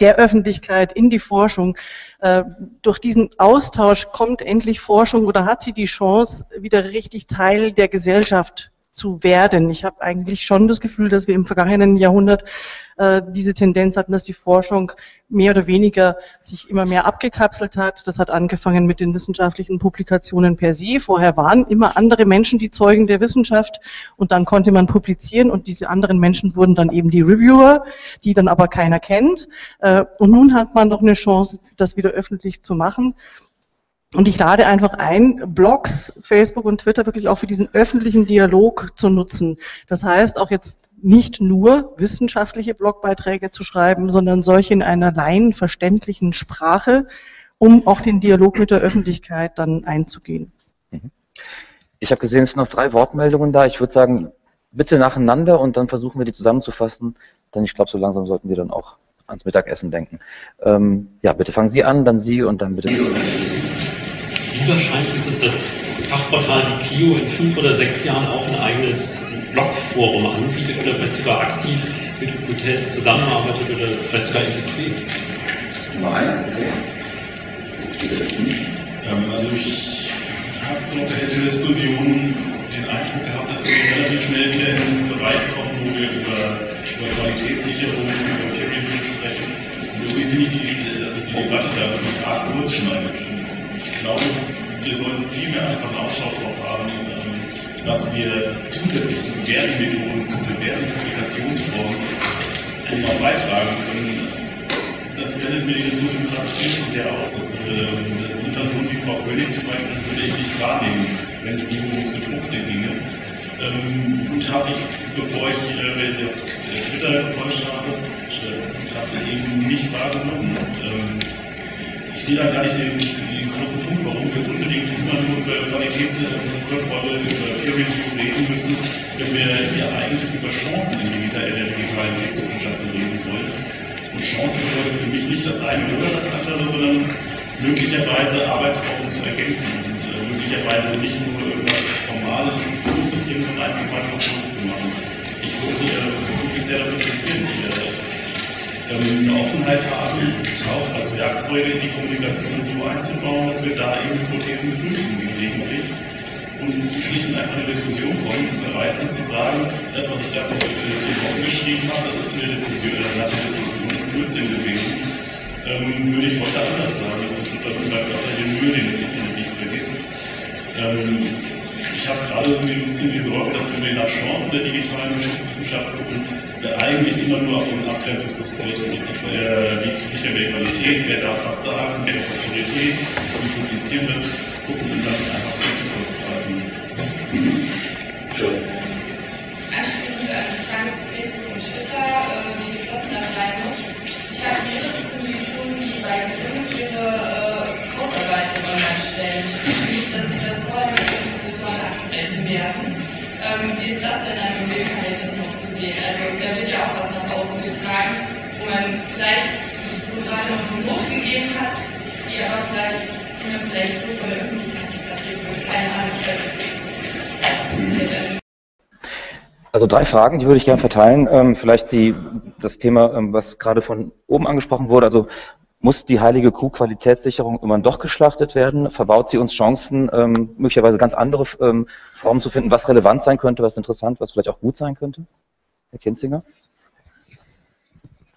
[0.00, 1.76] der Öffentlichkeit in die Forschung.
[2.20, 2.44] Äh,
[2.82, 7.88] durch diesen Austausch kommt endlich Forschung oder hat sie die Chance, wieder richtig Teil der
[7.88, 9.68] Gesellschaft zu werden.
[9.70, 12.44] Ich habe eigentlich schon das Gefühl, dass wir im vergangenen Jahrhundert
[12.96, 14.92] äh, diese Tendenz hatten, dass die Forschung
[15.28, 18.06] mehr oder weniger sich immer mehr abgekapselt hat.
[18.06, 21.00] Das hat angefangen mit den wissenschaftlichen Publikationen per se.
[21.00, 23.80] Vorher waren immer andere Menschen die Zeugen der Wissenschaft
[24.16, 27.84] und dann konnte man publizieren und diese anderen Menschen wurden dann eben die Reviewer,
[28.22, 29.48] die dann aber keiner kennt.
[29.80, 33.14] Äh, und nun hat man doch eine Chance, das wieder öffentlich zu machen.
[34.14, 38.92] Und ich lade einfach ein, Blogs, Facebook und Twitter wirklich auch für diesen öffentlichen Dialog
[38.96, 39.56] zu nutzen.
[39.88, 46.32] Das heißt auch jetzt nicht nur wissenschaftliche Blogbeiträge zu schreiben, sondern solche in einer laienverständlichen
[46.32, 47.06] Sprache,
[47.58, 50.52] um auch den Dialog mit der Öffentlichkeit dann einzugehen.
[50.90, 51.10] Mhm.
[51.98, 53.66] Ich habe gesehen, es sind noch drei Wortmeldungen da.
[53.66, 54.32] Ich würde sagen,
[54.70, 57.16] bitte nacheinander und dann versuchen wir die zusammenzufassen,
[57.54, 58.96] denn ich glaube, so langsam sollten wir dann auch
[59.26, 60.20] ans Mittagessen denken.
[60.60, 62.88] Ähm, ja, bitte fangen Sie an, dann Sie und dann bitte.
[64.64, 65.58] Überschreitend ist das
[66.08, 71.40] Fachportal Clio in fünf oder sechs Jahren auch ein eigenes Blogforum anbietet oder vielleicht sogar
[71.40, 71.78] aktiv
[72.18, 75.02] mit UQTS zusammenarbeitet oder vielleicht sogar integriert.
[75.94, 76.72] Nummer eins, okay.
[79.06, 80.12] Ähm, also ich
[80.66, 82.34] habe so unter der Diskussion
[82.72, 86.60] den Eindruck gehabt, dass wir relativ schnell wieder in einen Bereich kommen, wo wir über,
[86.88, 89.44] über Qualitätssicherung, über Peer Review sprechen.
[90.00, 93.33] Und irgendwie finde ich die, also die Debatte da wirklich arg kurz schneidet
[94.04, 94.22] glaube,
[94.82, 97.32] wir sollten viel mehr einfach eine Ausschau darauf haben, ähm,
[97.86, 101.96] was wir zusätzlich zu bewährten Methoden, zu bewährten Kommunikationsformen
[102.84, 104.28] einmal beitragen können.
[105.16, 107.32] Das blendet mir die viel zu sehr aus.
[107.32, 111.06] Das, äh, eine Person wie Frau König zum Beispiel würde ich nicht wahrnehmen,
[111.42, 113.00] wenn es nicht ums Gedruckte ginge.
[113.64, 116.28] Ähm, gut habe ich, bevor ich äh,
[116.90, 117.96] Twitter gefolgt habe,
[118.94, 120.56] habe eben nicht wahrgenommen.
[120.82, 121.13] Ähm,
[122.14, 125.56] ich sehe da gar nicht den, den großen Punkt, warum wir unbedingt immer nur über
[125.70, 128.76] Qualitätskontrolle, über Peer Review reden müssen,
[129.18, 133.50] wenn wir jetzt ja eigentlich über Chancen in der Digitalitätswissenschaften reden wollen.
[134.14, 137.10] Und Chancen bedeutet für mich nicht das eine oder das andere, sondern
[137.60, 142.62] möglicherweise Arbeitsformen zu ergänzen und äh, möglicherweise nicht nur irgendwas Formales
[143.10, 144.92] zu bringen, sondern mal noch zu machen.
[145.42, 145.82] Ich würde
[146.54, 147.93] äh, sehr dafür plädieren, dass wir
[148.90, 150.20] ähm, eine Offenheit haben,
[150.68, 155.84] auch als Werkzeuge in die Kommunikation so einzubauen, dass wir da eben Hypothesen prüfen gelegentlich
[156.60, 160.30] und schlicht und einfach in eine Diskussion kommen, bereit sind zu sagen, das, was ich
[160.34, 164.92] da vor Wochen geschrieben habe, das ist eine Diskussion, eine Diskussion, das ist Blödsinn gewesen,
[165.66, 167.20] ähm, würde ich heute anders sagen.
[167.22, 169.96] Das betrifft zum Beispiel auch den Müll, den es nicht vergisst.
[170.76, 171.26] Ähm,
[171.94, 175.14] ich habe gerade irgendwie ein bisschen die Sorge, dass wenn wir nach Chancen der digitalen
[175.16, 179.02] Geschichtswissenschaft gucken, wir eigentlich immer nur auf den Abgrenzungsdiskurs, es nicht?
[179.02, 182.94] Äh, wie sicher wer Qualität, wer darf was sagen, wer hat Autorität,
[183.42, 184.53] wie publizieren das, gucken
[219.84, 221.28] Also drei Fragen, die würde ich gerne verteilen.
[221.30, 222.14] Ähm, vielleicht die,
[222.58, 225.04] das Thema, ähm, was gerade von oben angesprochen wurde.
[225.04, 225.26] Also
[225.78, 228.90] muss die heilige Kuh Qualitätssicherung immer doch geschlachtet werden?
[228.90, 233.36] Verbaut sie uns Chancen, ähm, möglicherweise ganz andere ähm, Formen zu finden, was relevant sein
[233.36, 235.26] könnte, was interessant, was vielleicht auch gut sein könnte?
[235.90, 236.44] Herr Kinzinger?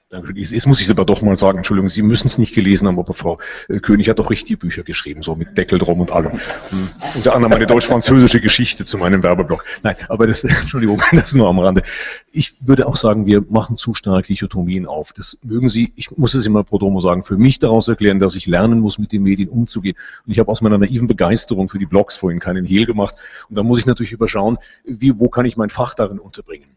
[0.10, 2.97] Jetzt muss ich es aber doch mal sagen, Entschuldigung, Sie müssen es nicht gelesen haben,
[2.97, 6.39] aber Frau äh, König hat doch richtige Bücher geschrieben, so mit Deckel drum und allem.
[6.70, 6.89] Hm.
[7.16, 9.66] Unter anderem eine deutsch-französische Geschichte zu meinem Werbeblock.
[9.84, 11.84] Nein, aber das, Entschuldigung, das nur am Rande.
[12.32, 15.12] Ich würde auch sagen, wir machen zu stark Dichotomien auf.
[15.12, 18.36] Das mögen Sie, ich muss es immer pro domo sagen, für mich daraus erklären, dass
[18.36, 19.97] ich lernen muss, mit den Medien umzugehen.
[20.26, 23.16] Und ich habe aus meiner naiven Begeisterung für die Blogs vorhin keinen Hehl gemacht.
[23.49, 26.76] Und da muss ich natürlich überschauen, wie, wo kann ich mein Fach darin unterbringen.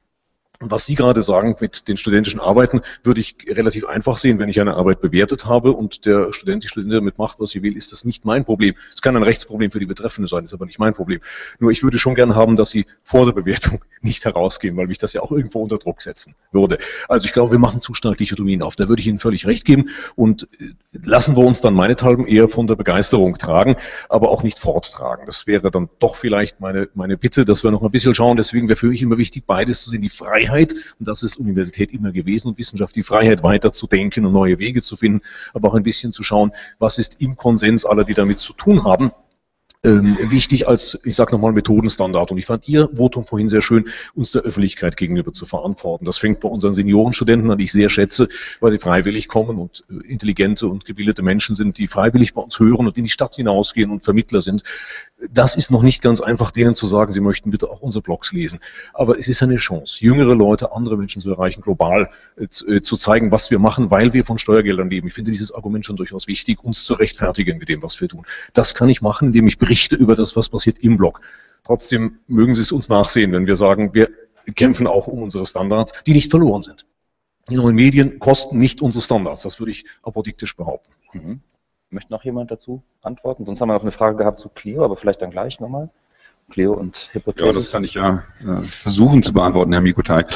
[0.63, 4.61] Was Sie gerade sagen mit den studentischen Arbeiten, würde ich relativ einfach sehen, wenn ich
[4.61, 7.93] eine Arbeit bewertet habe und der Student, die Studentin damit macht, was sie will, ist
[7.93, 8.75] das nicht mein Problem.
[8.95, 11.21] Es kann ein Rechtsproblem für die Betreffende sein, ist aber nicht mein Problem.
[11.61, 14.99] Nur ich würde schon gerne haben, dass Sie vor der Bewertung nicht herausgehen, weil mich
[14.99, 16.77] das ja auch irgendwo unter Druck setzen würde.
[17.09, 18.77] Also ich glaube, wir machen zu stark Dichotomien auf.
[18.77, 22.49] Da würde ich Ihnen völlig recht geben und äh, lassen wir uns dann meinethalben eher
[22.49, 23.77] von der Begeisterung tragen,
[24.11, 25.25] aber auch nicht forttragen.
[25.25, 28.37] Das wäre dann doch vielleicht meine, meine Bitte, dass wir noch ein bisschen schauen.
[28.37, 31.39] Deswegen wäre für mich immer wichtig, beides zu sehen, die Freiheit Freiheit, und das ist
[31.39, 35.21] Universität immer gewesen und Wissenschaft, die Freiheit weiter zu denken und neue Wege zu finden,
[35.55, 38.85] aber auch ein bisschen zu schauen, was ist im Konsens aller, die damit zu tun
[38.85, 39.13] haben
[39.83, 42.31] ähm, wichtig als, ich sage nochmal, Methodenstandard.
[42.31, 46.05] Und ich fand Ihr Votum vorhin sehr schön, uns der Öffentlichkeit gegenüber zu verantworten.
[46.05, 48.29] Das fängt bei unseren Seniorenstudenten an, die ich sehr schätze,
[48.61, 52.59] weil sie freiwillig kommen und äh, intelligente und gebildete Menschen sind, die freiwillig bei uns
[52.59, 54.65] hören und in die Stadt hinausgehen und Vermittler sind.
[55.29, 58.33] Das ist noch nicht ganz einfach, denen zu sagen, sie möchten bitte auch unsere Blogs
[58.33, 58.59] lesen.
[58.95, 62.97] Aber es ist eine Chance, jüngere Leute, andere Menschen zu erreichen, global äh, äh, zu
[62.97, 65.09] zeigen, was wir machen, weil wir von Steuergeldern leben.
[65.09, 68.25] Ich finde dieses Argument schon durchaus wichtig, uns zu rechtfertigen mit dem, was wir tun.
[68.55, 71.21] Das kann ich machen, indem ich Berichte über das, was passiert im Blog.
[71.65, 74.11] Trotzdem mögen Sie es uns nachsehen, wenn wir sagen, wir
[74.55, 76.87] kämpfen auch um unsere Standards, die nicht verloren sind.
[77.51, 80.93] Die neuen Medien kosten nicht unsere Standards, das würde ich apodiktisch behaupten.
[81.13, 81.41] Mhm.
[81.91, 83.45] Möchte noch jemand dazu antworten?
[83.45, 85.91] Sonst haben wir noch eine Frage gehabt zu Clio, aber vielleicht dann gleich nochmal.
[86.51, 87.47] Clio und Hypothese.
[87.47, 90.27] Ja, das kann ich ja äh, versuchen zu beantworten, Herr Mikotai.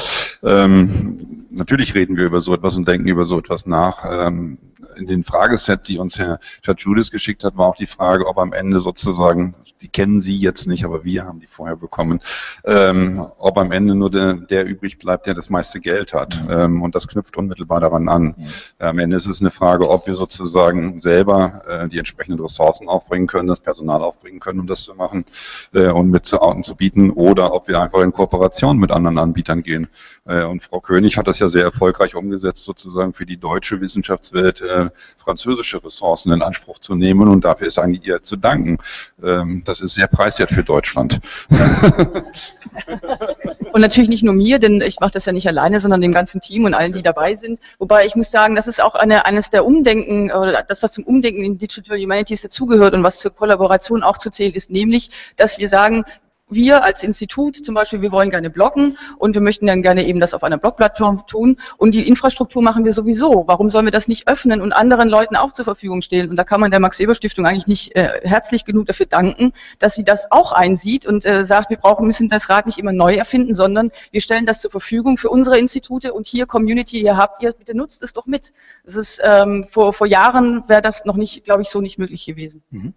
[0.43, 4.05] Ähm, natürlich reden wir über so etwas und denken über so etwas nach.
[4.09, 4.57] Ähm,
[4.97, 6.39] in den Frageset, die uns Herr
[6.77, 10.67] Judis geschickt hat, war auch die Frage, ob am Ende sozusagen, die kennen Sie jetzt
[10.67, 12.21] nicht, aber wir haben die vorher bekommen,
[12.63, 16.41] ähm, ob am Ende nur der, der übrig bleibt, der das meiste Geld hat.
[16.43, 16.49] Mhm.
[16.49, 18.35] Ähm, und das knüpft unmittelbar daran an.
[18.37, 18.45] Mhm.
[18.79, 23.27] Am Ende ist es eine Frage, ob wir sozusagen selber äh, die entsprechenden Ressourcen aufbringen
[23.27, 25.25] können, das Personal aufbringen können, um das zu machen
[25.73, 29.63] äh, und mit zu, zu bieten, oder ob wir einfach in Kooperation mit anderen Anbietern
[29.63, 29.87] gehen.
[30.25, 34.61] Äh, und Frau König hat das ja sehr erfolgreich umgesetzt, sozusagen für die deutsche Wissenschaftswelt
[34.61, 37.27] äh, französische Ressourcen in Anspruch zu nehmen.
[37.27, 38.77] Und dafür ist eigentlich ihr zu danken.
[39.23, 41.19] Ähm, das ist sehr preiswert für Deutschland.
[43.75, 46.39] Und natürlich nicht nur mir, denn ich mache das ja nicht alleine, sondern dem ganzen
[46.39, 47.59] Team und allen, die dabei sind.
[47.77, 51.03] Wobei ich muss sagen, das ist auch eine, eines der Umdenken, oder das, was zum
[51.03, 55.57] Umdenken in Digital Humanities dazugehört und was zur Kollaboration auch zu zählen ist, nämlich, dass
[55.57, 56.05] wir sagen,
[56.49, 60.19] wir als Institut zum Beispiel, wir wollen gerne bloggen und wir möchten dann gerne eben
[60.19, 63.45] das auf einer Blogplattform tun und die Infrastruktur machen wir sowieso.
[63.47, 66.29] Warum sollen wir das nicht öffnen und anderen Leuten auch zur Verfügung stellen?
[66.29, 70.03] Und da kann man der Max-Weber-Stiftung eigentlich nicht äh, herzlich genug dafür danken, dass sie
[70.03, 73.55] das auch einsieht und äh, sagt, wir brauchen, müssen das Rad nicht immer neu erfinden,
[73.55, 77.53] sondern wir stellen das zur Verfügung für unsere Institute und hier Community, hier habt ihr,
[77.53, 78.53] bitte nutzt es doch mit.
[78.83, 82.25] Das ist ähm, vor, vor Jahren wäre das noch nicht, glaube ich, so nicht möglich
[82.25, 82.61] gewesen.
[82.69, 82.93] Mhm.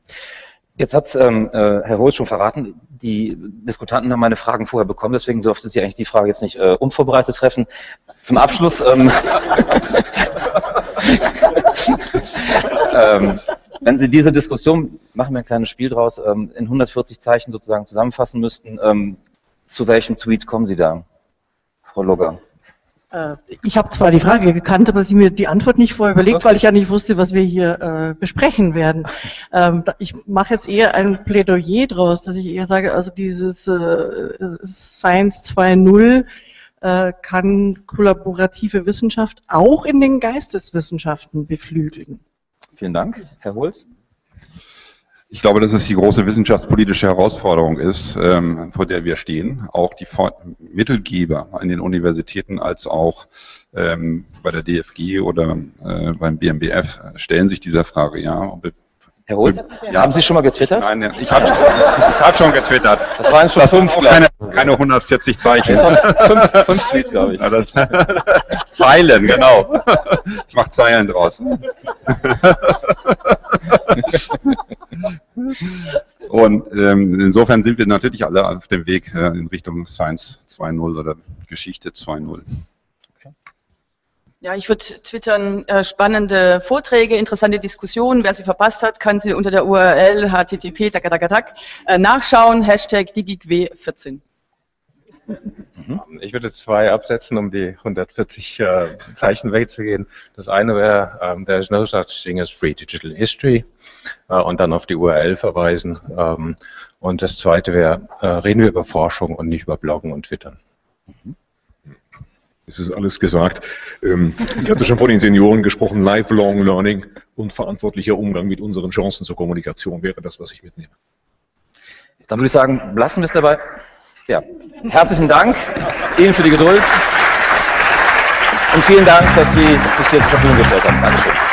[0.78, 5.12] Jetzt hat ähm, äh, Herr Hohl schon verraten, die Diskutanten haben meine Fragen vorher bekommen,
[5.12, 7.66] deswegen durfte Sie eigentlich die Frage jetzt nicht äh, unvorbereitet treffen.
[8.22, 9.10] Zum Abschluss, ähm,
[12.92, 13.40] ähm,
[13.80, 17.84] wenn Sie diese Diskussion, machen wir ein kleines Spiel draus, ähm, in 140 Zeichen sozusagen
[17.84, 19.16] zusammenfassen müssten, ähm,
[19.66, 21.02] zu welchem Tweet kommen Sie da,
[21.82, 22.38] Frau Logger?
[23.10, 26.44] Äh, ich habe zwar die Frage gekannt, aber sie mir die Antwort nicht vorher überlegt,
[26.44, 29.06] weil ich ja nicht wusste, was wir hier äh, besprechen werden.
[29.52, 34.56] Ähm, ich mache jetzt eher ein Plädoyer draus, dass ich eher sage, also dieses äh,
[34.62, 36.24] Science 2.0
[36.80, 42.20] äh, kann kollaborative Wissenschaft auch in den Geisteswissenschaften beflügeln.
[42.74, 43.26] Vielen Dank.
[43.40, 43.86] Herr Holz?
[45.30, 49.68] Ich glaube, dass es die große wissenschaftspolitische Herausforderung ist, ähm, vor der wir stehen.
[49.72, 50.06] Auch die
[50.58, 53.26] Mittelgeber an den Universitäten als auch
[53.74, 58.58] ähm, bei der DFG oder äh, beim BMBF stellen sich dieser Frage, ja,
[59.28, 59.62] Herr Holz,
[59.94, 60.80] haben Sie schon mal getwittert?
[60.80, 62.98] Nein, ich habe hab schon getwittert.
[63.18, 65.76] Das waren schon das fünf, keine, keine 140 Zeichen.
[65.76, 67.40] fünf, fünf Tweets, glaube ich.
[67.40, 67.70] Ja, das,
[68.68, 69.82] Zeilen, genau.
[70.48, 71.42] Ich mache Zeilen draus.
[76.30, 80.98] Und ähm, insofern sind wir natürlich alle auf dem Weg äh, in Richtung Science 2.0
[80.98, 81.16] oder
[81.48, 82.40] Geschichte 2.0.
[84.40, 88.22] Ja, ich würde twittern äh, spannende Vorträge, interessante Diskussionen.
[88.22, 90.92] Wer sie verpasst hat, kann sie unter der URL http
[91.86, 92.62] äh, nachschauen.
[92.62, 94.20] Hashtag DigiGW14.
[96.20, 100.06] Ich würde zwei absetzen, um die 140 äh, Zeichen wegzugehen.
[100.36, 103.64] Das eine wäre, um, there is no such thing as free digital history
[104.28, 105.98] äh, und dann auf die URL verweisen.
[106.16, 106.54] Ähm,
[107.00, 110.60] und das zweite wäre, äh, reden wir über Forschung und nicht über Bloggen und Twittern.
[112.68, 113.66] Es ist alles gesagt.
[114.02, 118.90] Ähm, ich hatte schon von den Senioren gesprochen, Lifelong Learning und verantwortlicher Umgang mit unseren
[118.90, 120.92] Chancen zur Kommunikation wäre das, was ich mitnehme.
[122.28, 123.58] Dann würde ich sagen, lassen wir es dabei.
[124.28, 124.42] Ja.
[124.90, 125.56] Herzlichen Dank
[126.18, 126.82] Ihnen für die Geduld
[128.74, 131.00] und vielen Dank, dass Sie sich hier zur Verfügung gestellt haben.
[131.00, 131.47] Dankeschön.